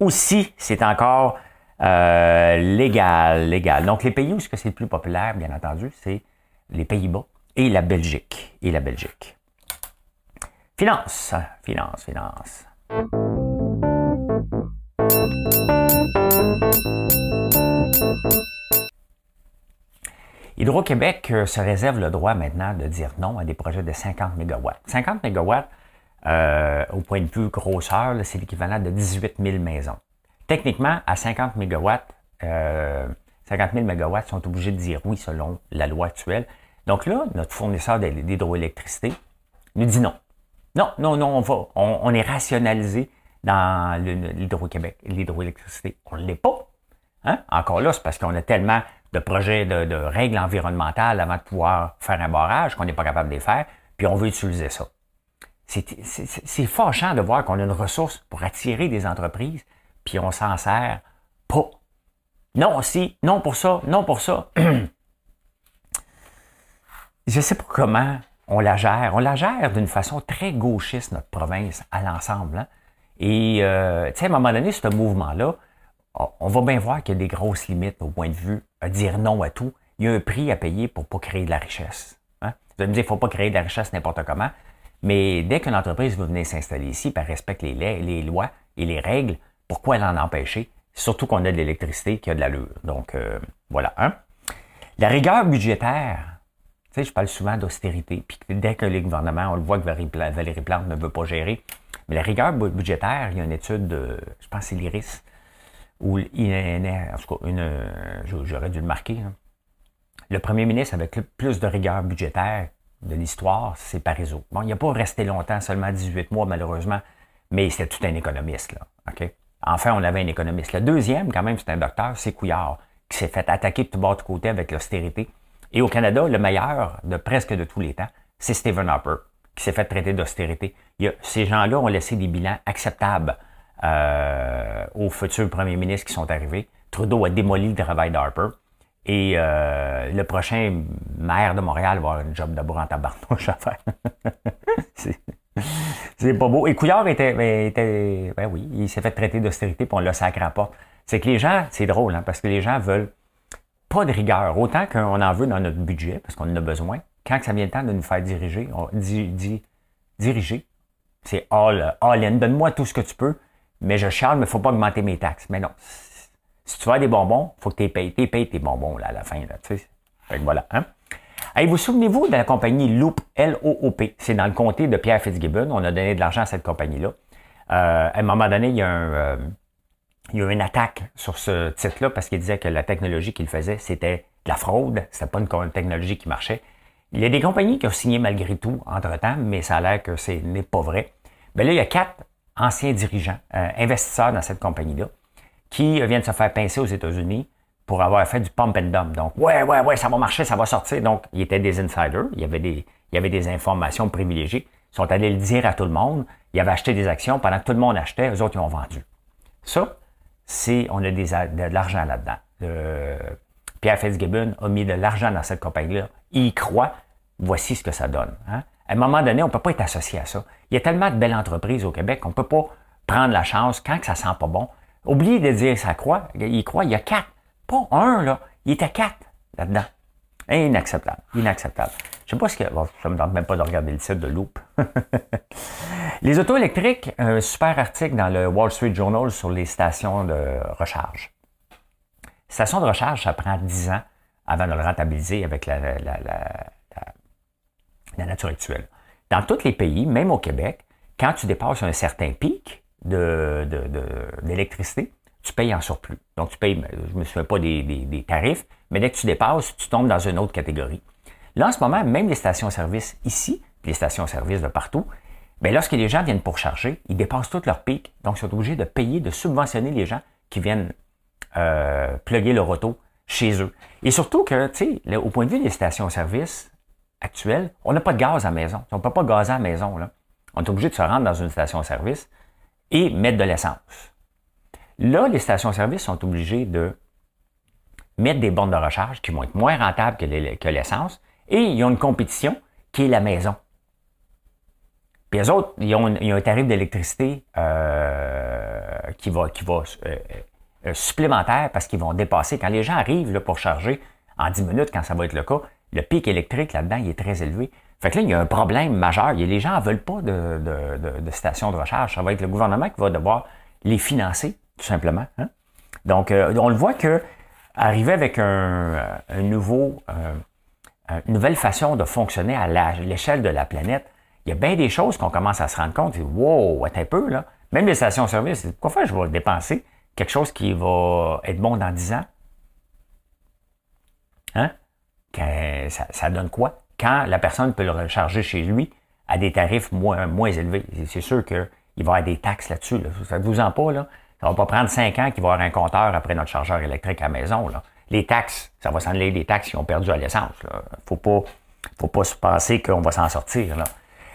aussi. 0.00 0.52
C'est 0.56 0.82
encore 0.82 1.38
euh, 1.80 2.56
légal, 2.56 3.48
légal. 3.48 3.84
Donc, 3.84 4.02
les 4.02 4.10
pays 4.10 4.32
où 4.32 4.40
c'est 4.40 4.64
le 4.64 4.72
plus 4.72 4.86
populaire, 4.86 5.34
bien 5.34 5.54
entendu, 5.54 5.90
c'est 6.00 6.22
les 6.70 6.84
Pays-Bas 6.84 7.24
et 7.56 7.68
la 7.68 7.82
Belgique. 7.82 8.56
Et 8.62 8.70
la 8.70 8.80
Belgique. 8.80 9.36
Finance, 10.76 11.34
finance, 11.62 12.04
finance. 12.04 13.43
Hydro-Québec 20.56 21.30
euh, 21.30 21.46
se 21.46 21.60
réserve 21.60 21.98
le 21.98 22.10
droit 22.10 22.34
maintenant 22.34 22.74
de 22.74 22.86
dire 22.86 23.10
non 23.18 23.38
à 23.38 23.44
des 23.44 23.54
projets 23.54 23.82
de 23.82 23.92
50 23.92 24.36
MW. 24.36 24.70
50 24.86 25.24
MW, 25.24 25.52
au 26.92 27.00
point 27.00 27.20
de 27.20 27.30
vue 27.30 27.48
grosseur, 27.48 28.14
c'est 28.24 28.38
l'équivalent 28.38 28.78
de 28.78 28.90
18 28.90 29.34
000 29.38 29.58
maisons. 29.58 29.96
Techniquement, 30.46 31.00
à 31.06 31.16
50 31.16 31.56
MW, 31.56 31.90
euh, 32.42 33.06
50 33.48 33.72
000 33.72 33.84
MW 33.84 34.18
sont 34.26 34.46
obligés 34.46 34.72
de 34.72 34.76
dire 34.76 35.00
oui 35.04 35.16
selon 35.16 35.58
la 35.70 35.86
loi 35.86 36.06
actuelle. 36.06 36.46
Donc 36.86 37.06
là, 37.06 37.24
notre 37.34 37.52
fournisseur 37.54 37.98
d'hydroélectricité 37.98 39.12
nous 39.74 39.86
dit 39.86 40.00
non. 40.00 40.14
Non, 40.76 40.90
non, 40.98 41.16
non, 41.16 41.36
on 41.36 41.40
va, 41.40 41.66
on, 41.76 42.12
est 42.12 42.22
rationalisé 42.22 43.08
dans 43.44 44.02
l'Hydro-Québec, 44.02 44.98
l'hydroélectricité. 45.04 45.96
On 46.06 46.16
ne 46.16 46.26
l'est 46.26 46.34
pas. 46.34 46.68
Hein? 47.22 47.44
Encore 47.48 47.80
là, 47.80 47.92
c'est 47.92 48.02
parce 48.02 48.18
qu'on 48.18 48.34
a 48.34 48.42
tellement 48.42 48.82
de 49.14 49.20
projets 49.20 49.64
de, 49.64 49.94
règles 49.94 50.38
environnementales 50.38 51.20
avant 51.20 51.36
de 51.36 51.42
pouvoir 51.42 51.96
faire 52.00 52.20
un 52.20 52.28
barrage 52.28 52.74
qu'on 52.74 52.84
n'est 52.84 52.92
pas 52.92 53.04
capable 53.04 53.28
de 53.30 53.34
les 53.34 53.40
faire, 53.40 53.64
puis 53.96 54.06
on 54.06 54.16
veut 54.16 54.26
utiliser 54.28 54.68
ça. 54.68 54.88
C'est 55.66 56.66
fâchant 56.66 57.14
de 57.14 57.20
voir 57.20 57.44
qu'on 57.44 57.58
a 57.58 57.62
une 57.62 57.70
ressource 57.70 58.18
pour 58.28 58.42
attirer 58.42 58.88
des 58.88 59.06
entreprises, 59.06 59.64
puis 60.04 60.18
on 60.18 60.30
s'en 60.30 60.56
sert 60.56 61.00
pas. 61.48 61.70
Non, 62.56 62.82
si, 62.82 63.16
non 63.22 63.40
pour 63.40 63.56
ça, 63.56 63.80
non 63.86 64.04
pour 64.04 64.20
ça. 64.20 64.50
Je 67.26 67.36
ne 67.36 67.40
sais 67.40 67.54
pas 67.54 67.64
comment 67.66 68.18
on 68.46 68.60
la 68.60 68.76
gère. 68.76 69.12
On 69.14 69.20
la 69.20 69.34
gère 69.36 69.72
d'une 69.72 69.86
façon 69.86 70.20
très 70.20 70.52
gauchiste, 70.52 71.12
notre 71.12 71.30
province, 71.30 71.82
à 71.90 72.02
l'ensemble. 72.02 72.58
Hein. 72.58 72.66
Et, 73.18 73.60
euh, 73.62 74.10
tu 74.12 74.18
sais, 74.18 74.26
à 74.26 74.28
un 74.28 74.32
moment 74.32 74.52
donné, 74.52 74.72
ce 74.72 74.88
mouvement-là, 74.88 75.54
on 76.14 76.48
va 76.48 76.60
bien 76.62 76.78
voir 76.78 77.02
qu'il 77.02 77.14
y 77.14 77.16
a 77.16 77.18
des 77.18 77.28
grosses 77.28 77.68
limites 77.68 78.00
au 78.00 78.08
point 78.08 78.28
de 78.28 78.34
vue 78.34 78.62
à 78.80 78.88
dire 78.88 79.18
non 79.18 79.42
à 79.42 79.50
tout. 79.50 79.72
Il 79.98 80.06
y 80.06 80.08
a 80.08 80.12
un 80.12 80.20
prix 80.20 80.50
à 80.50 80.56
payer 80.56 80.88
pour 80.88 81.04
ne 81.04 81.08
pas 81.08 81.18
créer 81.18 81.44
de 81.44 81.50
la 81.50 81.58
richesse. 81.58 82.18
Hein? 82.42 82.52
Vous 82.76 82.82
allez 82.82 82.88
me 82.88 82.94
dire, 82.94 83.02
il 83.02 83.06
ne 83.06 83.08
faut 83.08 83.16
pas 83.16 83.28
créer 83.28 83.50
de 83.50 83.54
la 83.54 83.62
richesse 83.62 83.92
n'importe 83.92 84.22
comment. 84.24 84.50
Mais 85.02 85.42
dès 85.42 85.60
qu'une 85.60 85.74
entreprise 85.74 86.16
veut 86.16 86.26
venir 86.26 86.46
s'installer 86.46 86.86
ici, 86.86 87.12
elle 87.14 87.22
respecte 87.24 87.62
les, 87.62 88.22
lois 88.22 88.50
et 88.76 88.86
les 88.86 89.00
règles, 89.00 89.36
pourquoi 89.68 89.98
l'en 89.98 90.16
empêcher? 90.16 90.70
Surtout 90.94 91.26
qu'on 91.26 91.44
a 91.44 91.52
de 91.52 91.56
l'électricité 91.56 92.18
qui 92.18 92.30
a 92.30 92.34
de 92.34 92.40
l'allure. 92.40 92.68
Donc, 92.84 93.14
euh, 93.14 93.38
voilà. 93.68 93.92
Hein? 93.96 94.14
La 94.98 95.08
rigueur 95.08 95.44
budgétaire, 95.44 96.38
tu 96.86 97.00
sais, 97.00 97.04
je 97.04 97.12
parle 97.12 97.28
souvent 97.28 97.56
d'austérité. 97.56 98.24
Puis 98.26 98.38
dès 98.48 98.76
que 98.76 98.86
les 98.86 99.02
gouvernements, 99.02 99.52
on 99.52 99.56
le 99.56 99.62
voit 99.62 99.78
que 99.78 99.84
Valérie 99.84 100.60
Plante 100.60 100.86
ne 100.86 100.94
veut 100.94 101.10
pas 101.10 101.24
gérer. 101.24 101.62
Mais 102.08 102.14
la 102.14 102.22
rigueur 102.22 102.52
budgétaire, 102.52 103.30
il 103.32 103.38
y 103.38 103.40
a 103.40 103.44
une 103.44 103.52
étude 103.52 103.88
de, 103.88 104.18
je 104.40 104.48
pense 104.48 104.66
c'est 104.66 104.76
l'IRIS, 104.76 105.22
ou 106.04 106.18
en 106.18 107.16
tout 107.18 107.38
cas, 107.38 107.48
une, 107.48 107.82
j'aurais 108.44 108.68
dû 108.68 108.80
le 108.80 108.86
marquer. 108.86 109.16
Le 110.28 110.38
premier 110.38 110.66
ministre 110.66 110.94
avec 110.94 111.16
le 111.16 111.22
plus 111.22 111.60
de 111.60 111.66
rigueur 111.66 112.02
budgétaire 112.02 112.68
de 113.02 113.14
l'histoire, 113.14 113.74
c'est 113.76 114.00
Parizeau. 114.00 114.44
Bon, 114.52 114.62
il 114.62 114.68
n'a 114.68 114.76
pas 114.76 114.92
resté 114.92 115.24
longtemps, 115.24 115.60
seulement 115.60 115.90
18 115.90 116.30
mois 116.30 116.46
malheureusement, 116.46 117.00
mais 117.50 117.70
c'était 117.70 117.86
tout 117.86 118.06
un 118.06 118.14
économiste. 118.14 118.72
Là? 118.72 118.86
Enfin, 119.66 119.94
on 119.94 120.02
avait 120.02 120.20
un 120.20 120.26
économiste. 120.26 120.74
Le 120.74 120.82
deuxième, 120.82 121.32
quand 121.32 121.42
même, 121.42 121.56
c'est 121.58 121.70
un 121.70 121.78
docteur, 121.78 122.16
c'est 122.18 122.32
Couillard, 122.32 122.78
qui 123.08 123.18
s'est 123.18 123.28
fait 123.28 123.48
attaquer 123.48 123.84
de 123.84 123.88
tout 123.88 123.98
bord 123.98 124.16
de 124.16 124.22
côté 124.22 124.50
avec 124.50 124.70
l'austérité. 124.72 125.28
Et 125.72 125.80
au 125.80 125.88
Canada, 125.88 126.28
le 126.28 126.38
meilleur 126.38 127.00
de 127.02 127.16
presque 127.16 127.54
de 127.54 127.64
tous 127.64 127.80
les 127.80 127.94
temps, 127.94 128.08
c'est 128.38 128.54
Stephen 128.54 128.90
Harper, 128.90 129.16
qui 129.54 129.64
s'est 129.64 129.72
fait 129.72 129.86
traiter 129.86 130.12
d'austérité. 130.12 130.74
Ces 131.22 131.46
gens-là 131.46 131.78
ont 131.80 131.86
laissé 131.86 132.16
des 132.16 132.26
bilans 132.26 132.58
acceptables 132.66 133.38
euh, 133.84 134.86
aux 134.94 135.10
futurs 135.10 135.50
premiers 135.50 135.76
ministres 135.76 136.06
qui 136.06 136.14
sont 136.14 136.30
arrivés. 136.30 136.68
Trudeau 136.90 137.24
a 137.24 137.30
démoli 137.30 137.68
le 137.68 137.74
travail 137.74 138.10
d'Harper. 138.10 138.48
Et 139.06 139.34
euh, 139.36 140.10
le 140.10 140.24
prochain 140.24 140.84
maire 141.18 141.54
de 141.54 141.60
Montréal 141.60 141.98
va 141.98 142.12
avoir 142.12 142.26
un 142.26 142.34
job 142.34 142.54
d'abord 142.54 142.78
en 142.78 142.86
tabarnouche 142.86 143.48
à 143.50 143.54
faire. 143.54 143.78
c'est 146.16 146.34
pas 146.34 146.48
beau. 146.48 146.66
Et 146.66 146.74
Couillard 146.74 147.06
était, 147.08 147.34
ben, 147.34 148.32
ben 148.34 148.50
oui, 148.50 148.68
il 148.72 148.88
s'est 148.88 149.02
fait 149.02 149.10
traiter 149.10 149.40
d'austérité 149.40 149.84
puis 149.84 149.94
on 149.94 150.00
l'a 150.00 150.14
sacré 150.14 150.44
à 150.44 150.50
porte. 150.50 150.72
C'est 151.04 151.20
que 151.20 151.28
les 151.28 151.38
gens, 151.38 151.66
c'est 151.70 151.86
drôle, 151.86 152.14
hein, 152.14 152.22
parce 152.24 152.40
que 152.40 152.48
les 152.48 152.62
gens 152.62 152.78
veulent 152.78 153.12
pas 153.90 154.04
de 154.06 154.12
rigueur, 154.12 154.58
autant 154.58 154.86
qu'on 154.86 155.20
en 155.20 155.32
veut 155.34 155.46
dans 155.46 155.60
notre 155.60 155.76
budget, 155.76 156.18
parce 156.20 156.34
qu'on 156.34 156.50
en 156.50 156.56
a 156.56 156.60
besoin. 156.60 157.00
Quand 157.26 157.38
ça 157.42 157.52
vient 157.52 157.64
le 157.64 157.70
temps 157.70 157.82
de 157.82 157.92
nous 157.92 158.02
faire 158.02 158.22
diriger, 158.22 158.68
on 158.72 158.88
dit, 158.92 159.62
diriger, 160.18 160.66
c'est 161.22 161.46
all, 161.50 161.96
all 162.00 162.24
in. 162.24 162.32
Donne-moi 162.32 162.72
tout 162.72 162.86
ce 162.86 162.94
que 162.94 163.02
tu 163.02 163.14
peux, 163.14 163.36
mais 163.80 163.98
je 163.98 164.08
charge, 164.08 164.38
mais 164.38 164.46
il 164.46 164.48
faut 164.48 164.58
pas 164.58 164.70
augmenter 164.70 165.02
mes 165.02 165.18
taxes. 165.18 165.46
Mais 165.50 165.60
non, 165.60 165.70
si 166.64 166.78
tu 166.78 166.90
veux 166.90 166.98
des 166.98 167.08
bonbons, 167.08 167.52
il 167.58 167.62
faut 167.62 167.70
que 167.70 167.82
tu 167.82 167.88
payes. 167.88 168.14
Tu 168.14 168.28
tes 168.28 168.58
bonbons 168.58 168.96
là, 168.96 169.08
à 169.08 169.12
la 169.12 169.22
fin. 169.22 169.40
Là. 169.40 169.56
Fait 169.62 170.38
que 170.38 170.42
voilà. 170.42 170.66
Hein? 170.70 170.84
vous 171.66 171.76
souvenez-vous 171.76 172.26
de 172.26 172.32
la 172.32 172.44
compagnie 172.44 172.88
Loop, 172.96 173.20
L-O-O-P? 173.34 174.14
C'est 174.18 174.34
dans 174.34 174.46
le 174.46 174.52
comté 174.52 174.86
de 174.86 174.96
Pierre 174.96 175.20
Fitzgibbon. 175.20 175.70
On 175.70 175.84
a 175.84 175.90
donné 175.90 176.14
de 176.14 176.20
l'argent 176.20 176.42
à 176.42 176.46
cette 176.46 176.62
compagnie-là. 176.62 177.12
Euh, 177.70 178.10
à 178.12 178.18
un 178.18 178.22
moment 178.22 178.48
donné, 178.48 178.68
il 178.68 178.76
y 178.76 178.82
a 178.82 178.88
un, 178.88 179.12
euh, 179.12 179.36
il 180.32 180.38
y 180.38 180.42
a 180.42 180.46
eu 180.46 180.52
une 180.52 180.62
attaque 180.62 181.04
sur 181.14 181.38
ce 181.38 181.70
titre-là 181.70 182.10
parce 182.10 182.28
qu'il 182.28 182.38
disait 182.38 182.58
que 182.58 182.68
la 182.68 182.82
technologie 182.82 183.32
qu'il 183.32 183.46
faisait, 183.46 183.78
c'était 183.78 184.24
de 184.44 184.50
la 184.50 184.56
fraude. 184.56 185.06
C'était 185.10 185.26
pas 185.26 185.38
une 185.38 185.70
technologie 185.70 186.16
qui 186.16 186.28
marchait. 186.28 186.62
Il 187.12 187.20
y 187.20 187.24
a 187.24 187.28
des 187.28 187.40
compagnies 187.40 187.78
qui 187.78 187.86
ont 187.86 187.90
signé 187.90 188.18
malgré 188.18 188.56
tout 188.56 188.80
entre-temps, 188.86 189.36
mais 189.38 189.62
ça 189.62 189.76
a 189.76 189.80
l'air 189.80 190.02
que 190.02 190.16
ce 190.16 190.32
n'est 190.32 190.62
pas 190.62 190.80
vrai. 190.80 191.12
Ben 191.54 191.64
là, 191.66 191.72
il 191.72 191.76
y 191.76 191.80
a 191.80 191.86
quatre 191.86 192.24
anciens 192.56 192.92
dirigeants, 192.92 193.38
euh, 193.54 193.68
investisseurs 193.78 194.32
dans 194.32 194.42
cette 194.42 194.60
compagnie-là, 194.60 195.06
qui 195.70 196.00
viennent 196.06 196.22
se 196.22 196.32
faire 196.32 196.52
pincer 196.52 196.80
aux 196.80 196.86
États-Unis 196.86 197.48
pour 197.86 198.02
avoir 198.02 198.26
fait 198.26 198.40
du 198.40 198.50
pump 198.50 198.76
and 198.76 198.90
dump. 198.90 199.16
Donc, 199.16 199.32
ouais, 199.36 199.62
ouais, 199.62 199.80
ouais, 199.80 199.96
ça 199.96 200.08
va 200.08 200.16
marcher, 200.16 200.44
ça 200.44 200.56
va 200.56 200.66
sortir. 200.66 201.02
Donc, 201.02 201.24
il 201.32 201.42
étaient 201.42 201.58
des 201.58 201.80
insiders, 201.80 202.26
il 202.32 202.40
y 202.40 202.44
avait 202.44 202.60
des, 202.60 202.86
il 203.12 203.14
y 203.14 203.18
avait 203.18 203.30
des 203.30 203.48
informations 203.48 204.08
privilégiées. 204.08 204.66
Ils 204.92 204.96
sont 204.96 205.10
allés 205.10 205.30
le 205.30 205.36
dire 205.36 205.66
à 205.66 205.74
tout 205.74 205.84
le 205.84 205.90
monde. 205.90 206.24
Ils 206.52 206.60
avaient 206.60 206.72
acheté 206.72 206.94
des 206.94 207.08
actions 207.08 207.38
pendant 207.38 207.58
que 207.58 207.64
tout 207.64 207.72
le 207.72 207.78
monde 207.78 207.96
achetait, 207.96 208.30
eux 208.30 208.42
autres, 208.42 208.56
ils 208.56 208.60
ont 208.60 208.68
vendu. 208.68 209.04
Ça, 209.62 209.96
c'est, 210.46 210.86
on 210.90 210.98
a 210.98 211.10
des, 211.10 211.26
de, 211.26 211.72
l'argent 211.72 212.04
là-dedans. 212.04 212.36
Euh, 212.62 213.18
Pierre 213.80 213.98
Fitzgibbon 213.98 214.54
a 214.60 214.68
mis 214.68 214.84
de 214.84 214.94
l'argent 214.94 215.30
dans 215.30 215.42
cette 215.42 215.60
compagnie-là. 215.60 216.08
Il 216.30 216.46
y 216.46 216.52
croit. 216.52 216.92
Voici 217.38 217.74
ce 217.74 217.82
que 217.82 217.90
ça 217.90 218.08
donne. 218.08 218.34
Hein. 218.48 218.62
À 218.86 218.92
un 218.92 218.96
moment 218.96 219.22
donné, 219.22 219.42
on 219.42 219.46
ne 219.46 219.52
peut 219.52 219.58
pas 219.58 219.70
être 219.70 219.80
associé 219.80 220.18
à 220.20 220.26
ça. 220.26 220.44
Il 220.70 220.74
y 220.74 220.76
a 220.76 220.80
tellement 220.80 221.10
de 221.10 221.16
belles 221.16 221.34
entreprises 221.34 221.84
au 221.84 221.92
Québec 221.92 222.20
qu'on 222.20 222.30
ne 222.30 222.34
peut 222.34 222.46
pas 222.46 222.66
prendre 223.06 223.32
la 223.32 223.42
chance 223.42 223.80
quand 223.80 223.98
que 223.98 224.06
ça 224.06 224.14
sent 224.14 224.28
pas 224.38 224.46
bon. 224.46 224.68
Oubliez 225.04 225.40
de 225.40 225.52
dire 225.52 225.78
ça 225.78 225.94
croit. 225.94 226.28
Il 226.34 226.64
croit, 226.64 226.84
il 226.84 226.90
y 226.90 226.94
a 226.94 227.00
quatre. 227.00 227.28
Pas 227.66 227.86
un, 227.90 228.22
là. 228.22 228.40
Il 228.64 228.72
était 228.72 228.90
quatre 228.90 229.18
là-dedans. 229.56 229.84
Inacceptable. 230.50 231.22
Inacceptable. 231.34 231.92
Je 232.26 232.30
sais 232.30 232.38
pas 232.38 232.48
ce 232.48 232.56
que. 232.56 232.72
Bon, 232.72 232.86
ça 233.02 233.08
me 233.08 233.16
tente 233.16 233.32
même 233.32 233.46
pas 233.46 233.56
de 233.56 233.62
regarder 233.62 233.92
le 233.92 233.98
site 233.98 234.20
de 234.20 234.26
Loop. 234.26 234.58
les 236.22 236.38
autos 236.38 236.56
électriques, 236.56 237.12
un 237.18 237.40
super 237.40 237.78
article 237.78 238.16
dans 238.16 238.28
le 238.28 238.46
Wall 238.46 238.70
Street 238.70 238.94
Journal 238.94 239.30
sur 239.30 239.50
les 239.50 239.66
stations 239.66 240.24
de 240.24 240.58
recharge. 240.78 241.30
Station 242.48 242.80
de 242.80 242.86
recharge, 242.86 243.22
ça 243.22 243.32
prend 243.32 243.56
10 243.58 243.90
ans 243.90 244.02
avant 244.46 244.66
de 244.66 244.74
le 244.74 244.82
rentabiliser 244.82 245.44
avec 245.44 245.66
la, 245.66 245.78
nature 248.18 248.48
actuelle. 248.48 248.88
Dans 249.30 249.42
tous 249.42 249.64
les 249.64 249.72
pays, 249.72 250.06
même 250.06 250.30
au 250.30 250.38
Québec, 250.38 250.84
quand 251.18 251.32
tu 251.32 251.46
dépasses 251.46 251.82
un 251.82 251.92
certain 251.92 252.32
pic 252.32 252.82
d'électricité, 253.04 255.02
de, 255.02 255.10
tu 255.42 255.52
payes 255.52 255.74
en 255.74 255.80
surplus. 255.80 256.18
Donc, 256.36 256.50
tu 256.50 256.58
payes, 256.58 256.82
je 256.92 257.14
ne 257.14 257.18
me 257.18 257.24
souviens 257.24 257.44
pas 257.44 257.58
des, 257.58 258.24
tarifs, 258.26 258.66
mais 258.90 259.00
dès 259.00 259.10
que 259.10 259.16
tu 259.16 259.26
dépasses, 259.26 259.76
tu 259.76 259.88
tombes 259.88 260.08
dans 260.08 260.18
une 260.18 260.38
autre 260.38 260.52
catégorie. 260.52 261.02
Là, 261.56 261.68
en 261.68 261.72
ce 261.72 261.80
moment, 261.80 262.02
même 262.02 262.28
les 262.28 262.34
stations-service 262.34 263.18
ici, 263.24 263.62
les 263.84 263.92
stations-service 263.92 264.62
de 264.62 264.68
partout, 264.68 265.06
bien, 265.60 265.72
lorsque 265.72 265.92
les 265.92 266.08
gens 266.08 266.22
viennent 266.22 266.40
pour 266.40 266.58
charger, 266.58 267.00
ils 267.08 267.16
dépassent 267.16 267.50
tout 267.50 267.62
leur 267.66 267.84
pic. 267.84 268.12
Donc, 268.22 268.38
ils 268.38 268.40
sont 268.40 268.54
obligés 268.54 268.76
de 268.76 268.84
payer, 268.84 269.20
de 269.20 269.30
subventionner 269.30 269.90
les 269.90 270.06
gens 270.06 270.22
qui 270.50 270.60
viennent 270.60 270.92
euh, 271.56 272.16
plugger 272.24 272.52
leur 272.52 272.68
auto 272.68 272.98
chez 273.26 273.62
eux. 273.62 273.72
Et 274.02 274.10
surtout 274.10 274.44
que, 274.44 274.66
tu 274.68 275.00
sais, 275.04 275.16
au 275.16 275.30
point 275.30 275.46
de 275.46 275.50
vue 275.50 275.60
des 275.60 275.70
stations-service 275.70 276.70
actuelles, 277.20 277.72
on 277.84 277.92
n'a 277.92 278.00
pas 278.00 278.12
de 278.12 278.18
gaz 278.18 278.44
à 278.44 278.50
la 278.50 278.54
maison. 278.54 278.84
On 278.90 278.96
ne 278.96 279.02
peut 279.02 279.10
pas 279.10 279.24
gazer 279.24 279.52
à 279.52 279.58
la 279.58 279.62
maison. 279.62 279.96
On 280.54 280.62
est 280.62 280.68
obligé 280.68 280.88
de 280.88 280.94
se 280.94 281.02
rendre 281.02 281.24
dans 281.24 281.34
une 281.34 281.50
station-service 281.50 282.28
et 282.90 283.10
mettre 283.10 283.38
de 283.38 283.44
l'essence. 283.44 284.12
Là, 284.98 285.28
les 285.28 285.38
stations-service 285.38 286.02
sont 286.02 286.22
obligées 286.24 286.66
de 286.66 286.96
mettre 288.18 288.40
des 288.40 288.50
bornes 288.50 288.70
de 288.70 288.76
recharge 288.76 289.20
qui 289.20 289.32
vont 289.32 289.42
être 289.42 289.54
moins 289.54 289.76
rentables 289.76 290.16
que 290.16 290.68
l'essence 290.68 291.20
et 291.48 291.60
ils 291.60 291.82
ont 291.84 291.90
une 291.90 291.98
compétition 291.98 292.56
qui 292.92 293.04
est 293.04 293.08
la 293.08 293.20
maison. 293.20 293.56
Puis 295.30 295.40
les 295.40 295.50
autres, 295.50 295.72
ils 295.78 295.94
ont, 295.96 296.06
un 296.06 296.40
tarif 296.40 296.66
d'électricité 296.66 297.44
euh, 297.56 298.96
qui 299.18 299.30
va, 299.30 299.48
qui 299.48 299.64
euh, 299.68 299.82
euh, 300.86 300.94
supplémentaire 300.94 301.70
parce 301.72 301.88
qu'ils 301.88 301.98
vont 301.98 302.14
dépasser. 302.14 302.56
Quand 302.56 302.68
les 302.68 302.84
gens 302.84 302.94
arrivent 302.94 303.32
là, 303.32 303.40
pour 303.40 303.58
charger 303.58 304.00
en 304.38 304.50
10 304.50 304.62
minutes, 304.62 304.90
quand 304.92 305.02
ça 305.02 305.14
va 305.14 305.24
être 305.24 305.32
le 305.32 305.42
cas, 305.42 305.60
le 305.94 306.02
pic 306.02 306.28
électrique 306.28 306.72
là-dedans, 306.72 306.96
il 306.96 307.08
est 307.08 307.18
très 307.18 307.42
élevé. 307.42 307.70
Fait 308.00 308.10
que 308.10 308.16
là, 308.16 308.22
il 308.22 308.28
y 308.28 308.34
a 308.34 308.40
un 308.40 308.46
problème 308.46 308.94
majeur. 308.94 309.32
Les 309.32 309.60
gens 309.60 309.76
ne 309.76 309.80
veulent 309.80 310.02
pas 310.02 310.20
de, 310.20 311.30
stations 311.30 311.70
de 311.70 311.76
recharge. 311.76 312.14
Ça 312.14 312.22
va 312.22 312.32
être 312.32 312.42
le 312.42 312.48
gouvernement 312.48 312.90
qui 312.90 313.00
va 313.00 313.10
devoir 313.10 313.46
les 313.84 313.98
financer, 313.98 314.58
tout 314.76 314.84
simplement. 314.84 315.26
Hein. 315.38 315.48
Donc, 316.04 316.30
on 316.30 316.68
le 316.68 316.74
voit 316.74 316.94
que 316.94 317.22
arriver 317.74 318.12
avec 318.12 318.38
un, 318.38 319.20
un 319.28 319.42
nouveau, 319.42 320.02
une 321.08 321.34
nouvelle 321.34 321.56
façon 321.56 321.96
de 321.96 322.04
fonctionner 322.04 322.54
à 322.54 322.66
l'échelle 323.00 323.40
de 323.40 323.48
la 323.48 323.64
planète, 323.64 324.06
il 324.44 324.50
y 324.50 324.52
a 324.52 324.56
bien 324.56 324.76
des 324.76 324.88
choses 324.88 325.16
qu'on 325.16 325.30
commence 325.30 325.60
à 325.60 325.68
se 325.68 325.76
rendre 325.76 325.94
compte. 325.94 326.16
Wow, 326.18 326.84
attends 326.84 327.00
un 327.00 327.04
peu, 327.04 327.28
là. 327.30 327.46
Même 327.72 327.86
les 327.86 327.94
stations-service, 327.94 328.66
pourquoi 328.80 328.90
faire 328.90 329.06
je 329.06 329.14
vais 329.14 329.28
dépenser 329.28 329.84
quelque 330.14 330.30
chose 330.30 330.52
qui 330.52 330.72
va 330.74 331.40
être 331.44 331.58
bon 331.58 331.76
dans 331.76 331.90
10 331.90 332.12
ans? 332.12 332.24
Hein? 334.54 334.70
Ça, 335.36 336.06
ça 336.10 336.30
donne 336.30 336.50
quoi? 336.50 336.82
Quand 336.98 337.24
la 337.26 337.38
personne 337.38 337.74
peut 337.74 337.84
le 337.84 337.90
recharger 337.90 338.42
chez 338.42 338.62
lui 338.62 338.90
à 339.26 339.38
des 339.38 339.52
tarifs 339.52 339.90
moins, 339.92 340.26
moins 340.26 340.50
élevés. 340.50 340.84
C'est 341.06 341.20
sûr 341.20 341.44
qu'il 341.44 341.56
va 341.58 341.68
y 341.96 342.00
avoir 342.02 342.22
des 342.22 342.36
taxes 342.38 342.68
là-dessus. 342.68 342.98
Là. 342.98 343.10
Ça 343.24 343.38
vous 343.38 343.60
en 343.60 343.70
pas, 343.70 343.92
là. 343.92 344.06
Ça 344.40 344.48
va 344.48 344.54
pas 344.54 344.66
prendre 344.66 344.90
cinq 344.90 345.18
ans 345.18 345.30
qu'il 345.30 345.42
va 345.42 345.50
y 345.50 345.52
avoir 345.52 345.60
un 345.60 345.70
compteur 345.70 346.14
après 346.14 346.34
notre 346.34 346.50
chargeur 346.50 346.80
électrique 346.80 347.20
à 347.22 347.24
la 347.24 347.28
maison. 347.30 347.68
Là. 347.68 347.82
Les 348.10 348.26
taxes, 348.26 348.72
ça 348.80 348.90
va 348.90 349.00
s'en 349.00 349.10
aller 349.10 349.32
des 349.32 349.44
taxes 349.44 349.70
qui 349.70 349.76
ont 349.76 349.84
perdu 349.84 350.10
à 350.10 350.16
l'essence. 350.16 350.62
là. 350.64 350.82
Faut 351.06 351.16
pas, 351.16 351.40
faut 351.98 352.08
pas 352.08 352.24
se 352.24 352.34
penser 352.34 352.82
qu'on 352.82 353.00
va 353.00 353.10
s'en 353.10 353.28
sortir. 353.28 353.76
Là. 353.76 353.84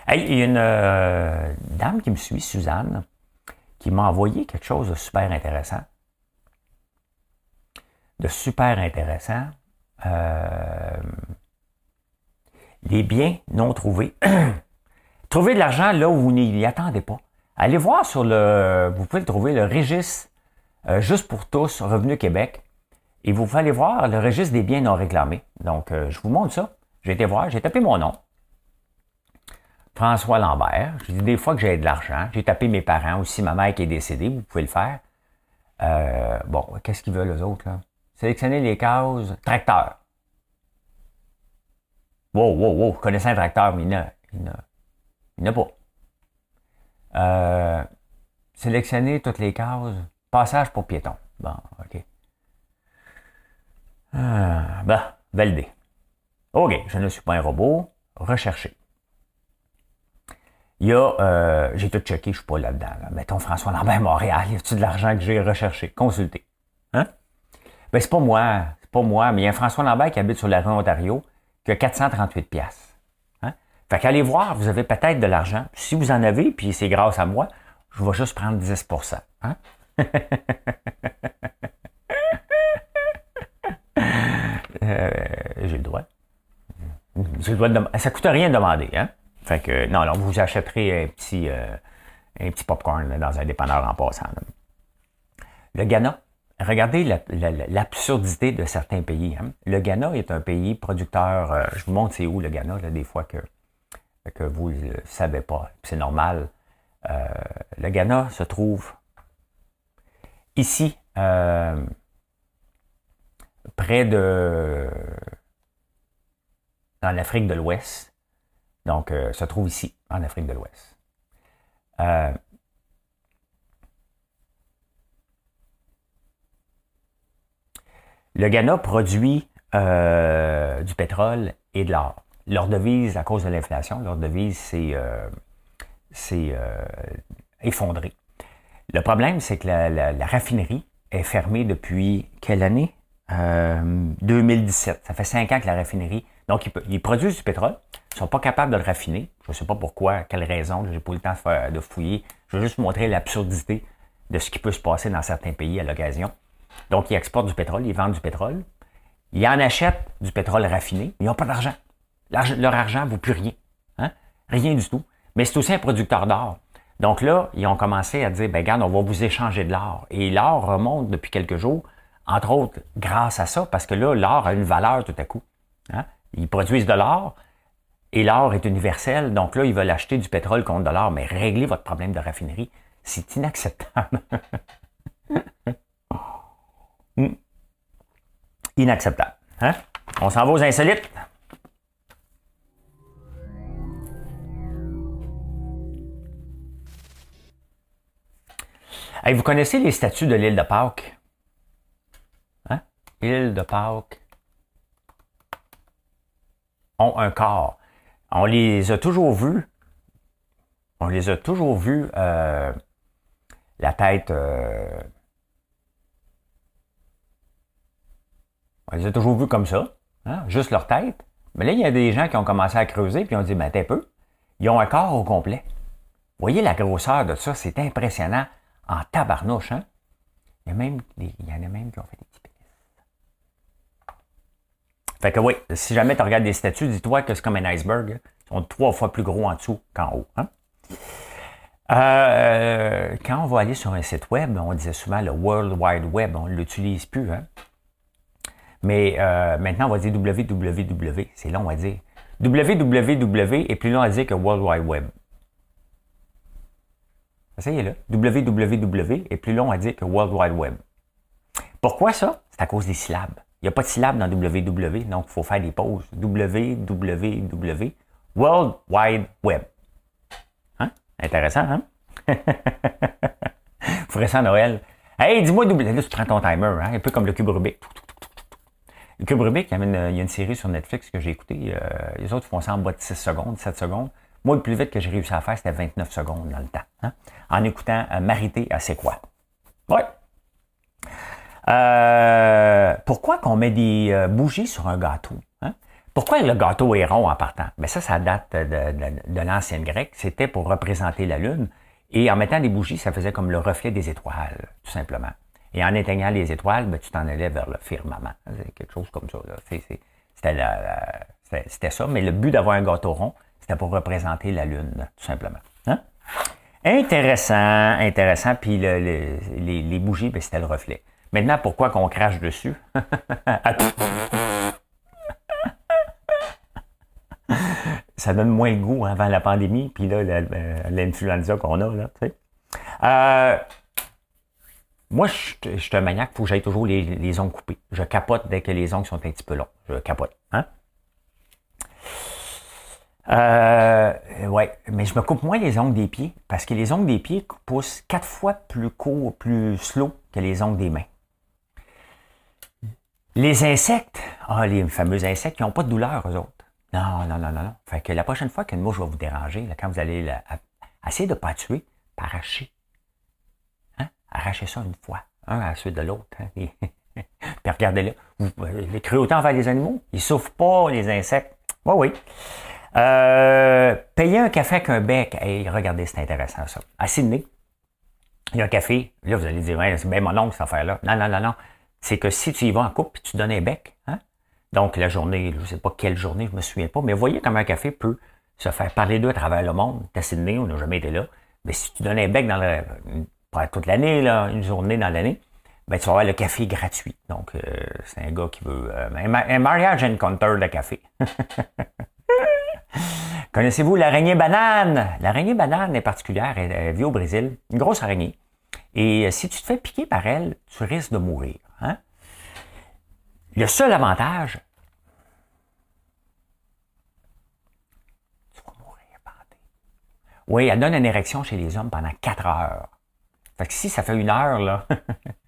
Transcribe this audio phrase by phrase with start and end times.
[0.07, 3.03] Hey, il y a une euh, dame qui me suit, Suzanne,
[3.77, 5.81] qui m'a envoyé quelque chose de super intéressant.
[8.19, 9.43] De super intéressant.
[10.05, 10.97] Euh,
[12.83, 14.15] les biens non trouvés.
[15.29, 17.17] Trouvez de l'argent là où vous n'y attendez pas.
[17.57, 18.91] Allez voir sur le.
[18.95, 20.29] Vous pouvez trouver, le registre
[20.87, 22.63] euh, Juste pour tous, Revenu Québec.
[23.25, 25.43] Et vous allez voir le registre des biens non réclamés.
[25.61, 26.77] Donc, euh, je vous montre ça.
[27.03, 28.13] J'ai été voir, j'ai tapé mon nom.
[29.93, 30.93] François Lambert.
[31.05, 32.29] J'ai dit des fois que j'ai de l'argent.
[32.31, 34.99] J'ai tapé mes parents aussi, ma mère qui est décédée, vous pouvez le faire.
[36.47, 37.81] Bon, qu'est-ce qu'ils veulent les autres là?
[38.19, 39.33] Sélectionner les cases.
[39.45, 39.97] Tracteur.
[42.33, 42.93] Wow, wow, wow.
[42.93, 44.43] Connaissez un tracteur, mais il
[45.37, 45.67] n'a pas.
[47.15, 47.83] Euh,
[48.55, 49.95] sélectionner toutes les cases.
[50.31, 51.15] Passage pour piéton.
[51.39, 52.03] Bon, OK.
[54.11, 55.01] Ah, ben,
[55.31, 55.69] validé.
[56.51, 57.89] OK, je ne suis pas un robot.
[58.17, 58.75] Rechercher.
[60.81, 62.97] Il y a, euh, j'ai tout checké, je suis pas là-dedans.
[63.01, 63.09] là.
[63.11, 66.45] Mettons François Lambert, Montréal, y a-tu de l'argent que j'ai recherché, consulté?
[66.91, 67.07] Hein?
[67.91, 70.19] Ben, c'est pas moi, c'est pas moi, mais il y a un François Lambert qui
[70.19, 71.23] habite sur la rue Ontario
[71.65, 72.95] qui a 438 pièces.
[73.41, 73.53] Hein?
[73.89, 75.65] Fait qu'allez voir, vous avez peut-être de l'argent.
[75.73, 77.47] Si vous en avez, puis c'est grâce à moi,
[77.91, 78.87] je vais juste prendre 10
[79.41, 79.55] hein?
[84.81, 85.09] Euh,
[85.57, 86.01] j'ai le droit.
[87.39, 89.09] J'ai le droit de Ça coûte rien de demander, hein?
[89.43, 91.75] Fait que, non, non, vous achèterez un petit, euh,
[92.39, 94.27] un petit popcorn dans un dépanneur en passant.
[95.75, 96.21] Le Ghana,
[96.59, 99.37] regardez la- la- la- l'absurdité de certains pays.
[99.39, 99.53] hein.
[99.65, 102.89] Le Ghana est un pays producteur, euh, je vous montre c'est où le Ghana, là,
[102.89, 103.37] des fois que,
[104.35, 105.71] que vous ne le savez pas.
[105.83, 106.49] C'est normal.
[107.09, 107.27] Euh,
[107.77, 108.93] le Ghana se trouve
[110.55, 111.85] ici, euh,
[113.75, 114.89] près de...
[117.01, 118.13] dans l'Afrique de l'Ouest.
[118.85, 120.97] Donc, se trouve ici, en Afrique de l'Ouest.
[128.39, 132.23] Le Ghana produit euh, du pétrole et de l'or.
[132.47, 135.27] Leur devise, à cause de l'inflation, leur devise s'est euh,
[136.31, 136.85] euh,
[137.61, 138.13] effondrée.
[138.93, 142.95] Le problème, c'est que la, raffinerie est fermée depuis quelle année?
[143.31, 143.81] Euh,
[144.21, 145.01] 2017.
[145.03, 146.25] Ça fait cinq ans que la raffinerie.
[146.47, 147.75] Donc, ils, ils produisent du pétrole.
[148.15, 149.29] Ils sont pas capables de le raffiner.
[149.45, 150.85] Je ne sais pas pourquoi, quelle raison.
[150.89, 151.35] J'ai pas eu le temps
[151.71, 152.23] de fouiller.
[152.47, 153.83] Je veux juste montrer l'absurdité
[154.29, 156.31] de ce qui peut se passer dans certains pays à l'occasion.
[156.89, 158.63] Donc, ils exportent du pétrole, ils vendent du pétrole.
[159.31, 161.73] Ils en achètent du pétrole raffiné, ils n'ont pas d'argent.
[162.31, 163.51] Leur argent ne vaut plus rien.
[163.97, 164.11] Hein?
[164.49, 165.03] Rien du tout.
[165.35, 166.59] Mais c'est aussi un producteur d'or.
[166.99, 170.05] Donc là, ils ont commencé à dire, ben regarde, on va vous échanger de l'or.
[170.09, 171.83] Et l'or remonte depuis quelques jours,
[172.25, 175.41] entre autres grâce à ça, parce que là, l'or a une valeur tout à coup.
[175.93, 176.05] Hein?
[176.33, 177.35] Ils produisent de l'or,
[178.11, 181.25] et l'or est universel, donc là, ils veulent acheter du pétrole contre de l'or, mais
[181.25, 182.71] régler votre problème de raffinerie,
[183.03, 184.21] c'est inacceptable.
[188.79, 189.35] Inacceptable.
[189.59, 189.73] Hein?
[190.21, 191.11] On s'en va aux insolites.
[199.21, 201.19] Hey, vous connaissez les statues de l'île de Pâques?
[202.69, 202.79] Hein?
[203.21, 204.21] Île de Pâques
[206.99, 207.79] ont un corps.
[208.31, 209.67] On les a toujours vus.
[211.01, 212.71] On les a toujours vus, euh,
[213.79, 214.31] la tête.
[214.31, 215.01] euh,
[218.91, 221.23] on les a toujours vus comme ça, hein, juste leur tête.
[221.55, 223.55] Mais là, il y a des gens qui ont commencé à creuser puis ont dit,
[223.55, 224.09] ben, t'es peu.
[224.59, 225.63] Ils ont un corps au complet.
[226.39, 228.45] Voyez la grosseur de ça, c'est impressionnant
[228.87, 229.83] en tabarnouche, hein?
[230.65, 232.57] Il y en a même qui ont fait des petits pénis.
[235.21, 238.11] Fait que oui, si jamais tu regardes des statues, dis-toi que c'est comme un iceberg.
[238.13, 238.19] hein.
[238.45, 240.27] Ils sont trois fois plus gros en dessous qu'en haut.
[240.37, 240.47] hein.
[241.91, 246.05] Euh, quand on va aller sur un site web, on disait souvent le World Wide
[246.05, 247.31] Web, on ne l'utilise plus.
[247.31, 247.47] Hein?
[248.83, 251.27] Mais euh, maintenant, on va dire www.
[251.35, 251.97] C'est long à dire.
[252.39, 255.07] www est plus long à dire que World Wide Web.
[257.57, 257.95] Essayez-le.
[258.09, 260.75] www est plus long à dire que World Wide Web.
[261.81, 262.41] Pourquoi ça?
[262.51, 263.39] C'est à cause des syllabes.
[263.61, 266.05] Il n'y a pas de syllabes dans www, donc il faut faire des pauses.
[266.15, 266.85] www,
[268.35, 269.63] World Wide Web.
[270.79, 270.91] Hein?
[271.21, 271.81] Intéressant, hein?
[272.27, 274.79] Vous ferez ça à Noël.
[275.17, 276.93] Hey, dis-moi, là, tu prends ton timer, hein?
[276.93, 277.79] un peu comme le cube Rubik.
[279.25, 281.31] Cube Rubik, il y, a une, il y a une série sur Netflix que j'ai
[281.31, 281.73] écoutée.
[281.75, 281.79] Euh,
[282.17, 284.09] les autres font ça en bas de 6 secondes, 7 secondes.
[284.45, 286.79] Moi, le plus vite que j'ai réussi à faire, c'était 29 secondes dans le temps.
[287.03, 287.13] Hein,
[287.49, 289.21] en écoutant euh, Marité à C'est quoi?
[289.89, 290.05] Ouais.
[291.67, 295.35] Euh, pourquoi qu'on met des euh, bougies sur un gâteau?
[295.61, 295.73] Hein?
[296.13, 297.67] Pourquoi le gâteau est rond en partant?
[297.77, 300.11] Mais ben, ça, ça date de, de, de l'ancienne grecque.
[300.13, 301.69] C'était pour représenter la Lune.
[302.11, 305.29] Et en mettant des bougies, ça faisait comme le reflet des étoiles, tout simplement.
[305.73, 308.33] Et en éteignant les étoiles, ben, tu t'en allais vers le firmament.
[308.75, 309.39] Quelque chose comme ça.
[311.67, 312.07] C'était ça.
[312.07, 315.59] Mais le but d'avoir un gâteau rond, c'était pour représenter la Lune, tout simplement.
[315.87, 315.99] Hein?
[316.83, 317.53] Intéressant,
[317.99, 318.55] intéressant.
[318.55, 321.03] Puis les, bougies, ben, c'était le reflet.
[321.31, 322.73] Maintenant, pourquoi qu'on crache dessus?
[328.17, 332.09] ça donne moins goût avant la pandémie, puis là, euh, l'influenza qu'on a, là.
[333.03, 333.57] Euh,
[335.11, 337.77] moi, je, suis un maniaque, faut que j'aille toujours les, les, ongles coupés.
[337.91, 339.67] Je capote dès que les ongles sont un petit peu longs.
[339.87, 340.35] Je capote.
[340.51, 340.65] Hein?
[343.29, 347.05] Euh, ouais, mais je me coupe moins les ongles des pieds parce que les ongles
[347.05, 351.05] des pieds poussent quatre fois plus court, plus slow que les ongles des mains.
[353.35, 356.65] Les insectes, ah, les fameux insectes, ils n'ont pas de douleur, eux autres.
[356.93, 357.75] Non, non, non, non, non.
[357.85, 360.43] Fait que la prochaine fois qu'une mouche va vous déranger, quand vous allez la,
[361.07, 361.85] essayer de ne pas tuer,
[362.17, 362.71] arracher.
[364.31, 366.27] Arrachez ça une fois, un à la suite de l'autre.
[366.39, 366.47] Hein?
[366.55, 366.71] Puis
[367.65, 368.13] regardez-le.
[368.91, 371.55] Les cruautés envers les animaux, ils souffrent pas, les insectes.
[371.85, 372.13] Oui, oui.
[372.95, 375.37] Euh, payer un café avec un bec.
[375.39, 376.81] Hey, regardez, c'est intéressant ça.
[376.97, 377.45] À Sydney,
[378.53, 379.13] il y a un café.
[379.23, 380.99] Là, vous allez dire, c'est bien mon oncle, cette affaire-là.
[381.03, 381.53] Non, non, non, non.
[382.01, 384.19] C'est que si tu y vas en couple et tu donnes un bec, hein,
[384.73, 387.13] donc la journée, je ne sais pas quelle journée, je ne me souviens pas, mais
[387.13, 388.17] voyez comment un café peut
[388.57, 390.05] se faire parler d'eux à travers le monde.
[390.15, 391.27] À Sydney, on n'a jamais été là.
[391.65, 392.83] Mais si tu donnes un bec dans le,
[393.51, 395.41] pas toute l'année, là, une journée dans l'année,
[395.87, 397.15] ben, tu vas avoir le café gratuit.
[397.29, 397.59] Donc, euh,
[398.05, 401.01] c'est un gars qui veut euh, un, mariage encounter de café.
[403.51, 405.17] Connaissez-vous l'araignée banane?
[405.19, 408.37] L'araignée banane est particulière, elle, vit au Brésil, une grosse araignée.
[408.93, 411.57] Et euh, si tu te fais piquer par elle, tu risques de mourir.
[411.81, 411.97] Hein?
[413.55, 414.59] Le seul avantage,
[418.53, 419.19] tu vas mourir
[420.47, 422.98] Oui, elle donne une érection chez les hommes pendant 4 heures.
[423.59, 424.85] Fait que si ça fait une heure là,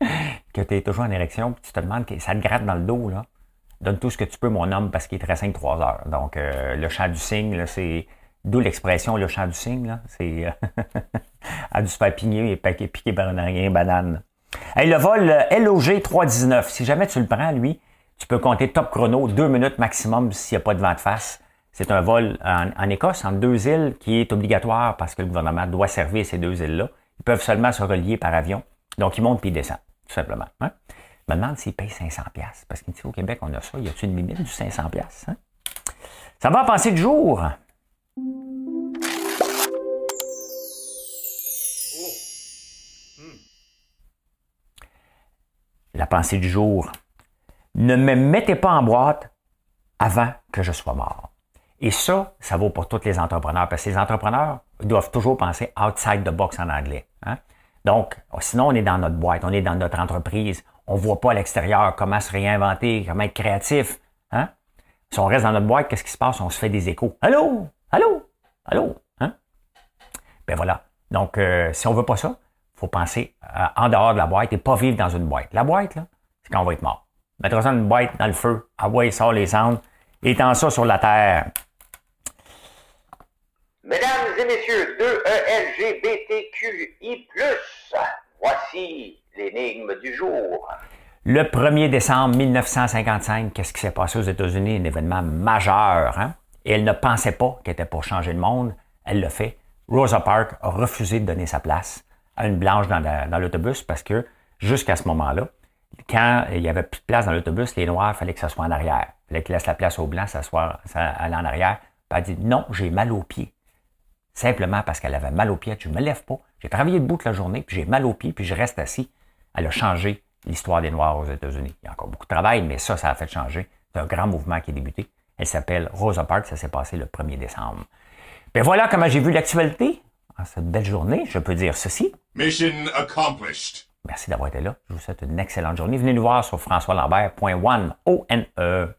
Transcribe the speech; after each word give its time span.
que 0.54 0.60
tu 0.60 0.76
es 0.76 0.82
toujours 0.82 1.06
en 1.06 1.12
érection, 1.12 1.56
tu 1.64 1.72
te 1.72 1.80
demandes 1.80 2.06
que 2.06 2.20
ça 2.20 2.36
te 2.36 2.40
gratte 2.40 2.66
dans 2.66 2.76
le 2.76 2.82
dos, 2.82 3.10
là, 3.10 3.24
donne 3.80 4.00
tout 4.00 4.10
ce 4.10 4.18
que 4.18 4.26
tu 4.26 4.38
peux, 4.38 4.50
mon 4.50 4.70
homme, 4.70 4.92
parce 4.92 5.08
qu'il 5.08 5.16
est 5.16 5.26
très 5.26 5.38
5 5.38 5.54
3 5.54 5.82
heures. 5.82 6.02
Donc, 6.08 6.36
euh, 6.36 6.76
le 6.76 6.90
chant 6.90 7.08
du 7.08 7.18
cygne, 7.18 7.66
c'est. 7.66 8.08
D'où 8.44 8.60
l'expression 8.60 9.16
le 9.16 9.30
chant 9.30 9.48
du 9.48 9.54
cygne. 9.54 9.98
C'est. 10.08 10.54
a 11.72 11.82
dû 11.82 11.88
se 11.88 11.96
faire 11.96 12.14
pigner 12.14 12.52
et 12.52 12.58
piquer 12.58 13.14
par 13.14 13.30
une 13.30 13.70
banane. 13.70 14.24
Hey, 14.76 14.90
le 14.90 14.98
vol 14.98 15.34
LOG 15.50 16.02
319, 16.02 16.68
si 16.70 16.84
jamais 16.84 17.08
tu 17.08 17.18
le 17.22 17.28
prends, 17.28 17.54
lui, 17.54 17.80
tu 18.18 18.28
peux 18.28 18.40
compter 18.40 18.74
top 18.74 18.92
chrono, 18.92 19.30
deux 19.30 19.48
minutes 19.48 19.80
maximum 19.80 20.34
s'il 20.34 20.58
n'y 20.58 20.62
a 20.62 20.66
pas 20.66 20.74
de 20.74 20.82
vent 20.82 20.94
de 20.94 21.00
face. 21.00 21.42
C'est 21.72 21.92
un 21.92 22.02
vol 22.02 22.38
en, 22.44 22.90
Écosse, 22.90 23.24
entre 23.24 23.38
deux 23.38 23.70
îles, 23.70 23.96
qui 24.02 24.20
est 24.20 24.34
obligatoire 24.34 24.98
parce 24.98 25.16
que 25.16 25.22
le 25.22 25.30
gouvernement 25.30 25.66
doit 25.66 25.88
servir 25.88 26.26
ces 26.26 26.38
deux 26.38 26.62
îles-là. 26.62 26.90
Ils 27.22 27.24
peuvent 27.24 27.44
seulement 27.44 27.72
se 27.72 27.84
relier 27.84 28.18
par 28.18 28.34
avion. 28.34 28.64
Donc, 28.98 29.20
ils 29.20 29.22
montent 29.22 29.42
puis 29.42 29.52
ils 29.52 29.54
descendent, 29.54 29.78
tout 30.08 30.14
simplement. 30.16 30.48
Hein? 30.60 30.72
Je 30.90 31.36
me 31.36 31.40
demande 31.40 31.56
s'ils 31.56 31.76
payent 31.76 31.88
500 31.88 32.24
pièces 32.34 32.66
parce 32.68 32.82
qu'au 32.82 33.12
Québec, 33.12 33.38
on 33.44 33.54
a 33.54 33.62
ça. 33.62 33.78
Y 33.78 33.90
a-t-il 33.90 34.10
une 34.10 34.18
limite 34.18 34.42
du 34.42 34.48
500 34.48 34.90
pièces 34.90 35.26
hein? 35.28 35.36
Ça 36.40 36.50
va 36.50 36.64
penser 36.64 36.92
du 36.92 37.00
jour. 37.00 37.44
La 45.94 46.08
pensée 46.08 46.40
du 46.40 46.50
jour. 46.50 46.92
Ne 47.76 47.98
me 47.98 48.16
mettez 48.16 48.56
pas 48.56 48.72
en 48.72 48.82
boîte 48.82 49.32
avant 50.00 50.34
que 50.52 50.64
je 50.64 50.72
sois 50.72 50.96
mort. 50.96 51.31
Et 51.84 51.90
ça, 51.90 52.36
ça 52.40 52.58
vaut 52.58 52.70
pour 52.70 52.88
tous 52.88 53.04
les 53.06 53.18
entrepreneurs, 53.18 53.68
parce 53.68 53.84
que 53.84 53.90
les 53.90 53.98
entrepreneurs 53.98 54.60
doivent 54.82 55.10
toujours 55.10 55.36
penser 55.36 55.74
outside 55.80 56.24
the 56.24 56.30
box 56.30 56.60
en 56.60 56.70
anglais. 56.70 57.08
Hein? 57.26 57.38
Donc, 57.84 58.16
sinon, 58.40 58.68
on 58.68 58.72
est 58.74 58.84
dans 58.84 59.00
notre 59.00 59.16
boîte, 59.16 59.44
on 59.44 59.52
est 59.52 59.64
dans 59.64 59.74
notre 59.74 60.00
entreprise, 60.00 60.64
on 60.86 60.96
voit 60.96 61.20
pas 61.20 61.32
à 61.32 61.34
l'extérieur 61.34 61.96
comment 61.96 62.20
se 62.20 62.32
réinventer, 62.32 63.04
comment 63.08 63.24
être 63.24 63.34
créatif. 63.34 64.00
Hein? 64.32 64.50
Si 65.10 65.20
on 65.20 65.26
reste 65.26 65.44
dans 65.44 65.52
notre 65.54 65.66
boîte, 65.66 65.88
qu'est-ce 65.88 66.04
qui 66.04 66.12
se 66.12 66.20
passe? 66.20 66.40
On 66.40 66.52
se 66.52 66.60
fait 66.60 66.70
des 66.70 66.88
échos. 66.88 67.18
Allô? 67.20 67.68
Allô? 67.90 68.30
Allô? 68.66 68.96
Hein? 69.20 69.34
Ben 70.48 70.56
voilà. 70.56 70.84
Donc, 71.10 71.40
euh, 71.40 71.74
si 71.74 71.88
on 71.88 71.94
veut 71.94 72.06
pas 72.06 72.16
ça, 72.16 72.36
faut 72.76 72.88
penser 72.88 73.36
euh, 73.44 73.66
en 73.76 73.90
dehors 73.90 74.14
de 74.14 74.20
la 74.20 74.28
boîte 74.28 74.54
et 74.54 74.58
pas 74.58 74.76
vivre 74.76 74.98
dans 74.98 75.10
une 75.10 75.26
boîte. 75.26 75.50
La 75.52 75.64
boîte, 75.64 75.96
là, 75.96 76.06
c'est 76.44 76.54
quand 76.54 76.62
on 76.62 76.66
va 76.66 76.74
être 76.74 76.84
mort. 76.84 77.08
Mettre 77.42 77.62
ça 77.62 77.72
dans 77.72 77.78
une 77.80 77.88
boîte, 77.88 78.16
dans 78.20 78.28
le 78.28 78.34
feu, 78.34 78.70
ah 78.78 78.88
ouais, 78.88 79.10
sort 79.10 79.34
les 79.34 79.48
cendres, 79.48 79.82
étend 80.22 80.54
ça 80.54 80.70
sur 80.70 80.86
la 80.86 81.00
terre. 81.00 81.52
Mesdames 83.84 84.38
et 84.38 84.46
messieurs, 84.46 84.96
2ELGBTQI+, 85.82 87.28
voici 88.40 89.20
l'énigme 89.36 90.00
du 90.00 90.14
jour. 90.14 90.70
Le 91.26 91.42
1er 91.42 91.90
décembre 91.90 92.36
1955, 92.38 93.52
qu'est-ce 93.54 93.74
qui 93.74 93.82
s'est 93.82 93.90
passé 93.90 94.20
aux 94.20 94.24
États-Unis? 94.24 94.78
Un 94.78 94.84
événement 94.84 95.24
majeur. 95.24 96.20
Hein? 96.20 96.36
Et 96.64 96.74
elle 96.74 96.84
ne 96.84 96.92
pensait 96.92 97.32
pas 97.32 97.60
qu'elle 97.64 97.74
était 97.74 97.86
pour 97.86 98.04
changer 98.04 98.34
le 98.34 98.40
monde. 98.40 98.76
Elle 99.04 99.20
le 99.20 99.30
fait. 99.30 99.58
Rosa 99.88 100.20
Parks 100.20 100.54
a 100.62 100.70
refusé 100.70 101.20
de 101.20 101.26
donner 101.26 101.48
sa 101.48 101.60
place 101.60 102.06
à 102.38 102.46
une 102.46 102.58
blanche 102.58 102.88
dans 102.88 103.40
l'autobus 103.40 103.82
parce 103.82 104.04
que 104.04 104.28
jusqu'à 104.60 104.96
ce 104.96 105.08
moment-là, 105.08 105.48
quand 106.08 106.46
il 106.52 106.62
n'y 106.62 106.70
avait 106.70 106.84
plus 106.84 107.02
de 107.02 107.06
place 107.06 107.26
dans 107.26 107.32
l'autobus, 107.32 107.76
les 107.76 107.88
Noirs, 107.88 108.12
il 108.14 108.18
fallait 108.18 108.36
que 108.36 108.40
ça 108.42 108.50
soit 108.50 108.64
en 108.64 108.70
arrière. 108.70 109.08
Il 109.26 109.30
fallait 109.30 109.44
qu'ils 109.44 109.54
laissent 109.54 109.66
la 109.66 109.74
place 109.74 109.98
aux 109.98 110.06
Blancs, 110.06 110.30
s'asseoir, 110.30 110.82
aller 110.94 111.36
en 111.36 111.46
arrière. 111.46 111.80
Elle 112.12 112.18
a 112.18 112.22
dit 112.22 112.38
non, 112.40 112.66
j'ai 112.70 112.92
mal 112.92 113.12
aux 113.12 113.24
pieds. 113.24 113.52
Simplement 114.34 114.82
parce 114.84 115.00
qu'elle 115.00 115.16
avait 115.16 115.32
mal 115.32 115.52
aux 115.52 115.58
pieds. 115.58 115.76
Je 115.80 115.90
ne 115.90 115.96
me 115.96 116.02
lève 116.02 116.24
pas. 116.24 116.40
J'ai 116.60 116.70
travaillé 116.70 117.00
debout 117.00 117.18
toute 117.18 117.26
la 117.26 117.34
journée, 117.34 117.64
puis 117.64 117.76
j'ai 117.76 117.86
mal 117.86 118.06
aux 118.06 118.14
pieds, 118.14 118.34
puis 118.34 118.46
je 118.46 118.54
reste 118.54 118.80
assis. 118.80 119.12
Elle 119.56 119.68
a 119.68 119.72
changé 119.72 120.24
l'histoire 120.46 120.82
des 120.82 120.92
Noirs 120.92 121.18
aux 121.18 121.26
États-Unis. 121.26 121.76
Il 121.84 121.86
y 121.86 121.90
a 121.90 121.92
encore 121.92 122.08
beaucoup 122.08 122.26
de 122.26 122.34
travail, 122.34 122.62
mais 122.62 122.78
ça, 122.78 122.98
ça 122.98 123.10
a 123.10 123.16
fait 123.16 123.28
changer. 123.28 123.68
C'est 123.94 124.00
un 124.00 124.06
grand 124.06 124.28
mouvement 124.28 124.62
qui 124.62 124.72
est 124.72 124.74
débuté. 124.74 125.08
Elle 125.38 125.48
s'appelle 125.48 125.90
Rosa 125.94 126.24
Parks. 126.24 126.46
Ça 126.46 126.56
s'est 126.56 126.70
passé 126.70 126.98
le 126.98 127.06
1er 127.06 127.38
décembre. 127.38 127.84
Ben 128.54 128.64
voilà 128.64 128.88
comment 128.88 129.08
j'ai 129.08 129.20
vu 129.20 129.32
l'actualité. 129.32 130.02
En 130.38 130.46
cette 130.46 130.70
belle 130.70 130.86
journée, 130.86 131.26
je 131.30 131.40
peux 131.40 131.56
dire 131.56 131.76
ceci. 131.76 132.14
Mission 132.36 132.72
accomplished. 132.96 133.88
Merci 134.08 134.30
d'avoir 134.30 134.48
été 134.48 134.62
là. 134.62 134.76
Je 134.90 134.94
vous 134.94 135.00
souhaite 135.00 135.22
une 135.22 135.40
excellente 135.40 135.78
journée. 135.78 135.98
Venez 135.98 136.14
nous 136.14 136.22
voir 136.22 136.44
sur 136.44 136.60
françoislambert.one, 136.60 137.96
O-N-E. 138.06 138.96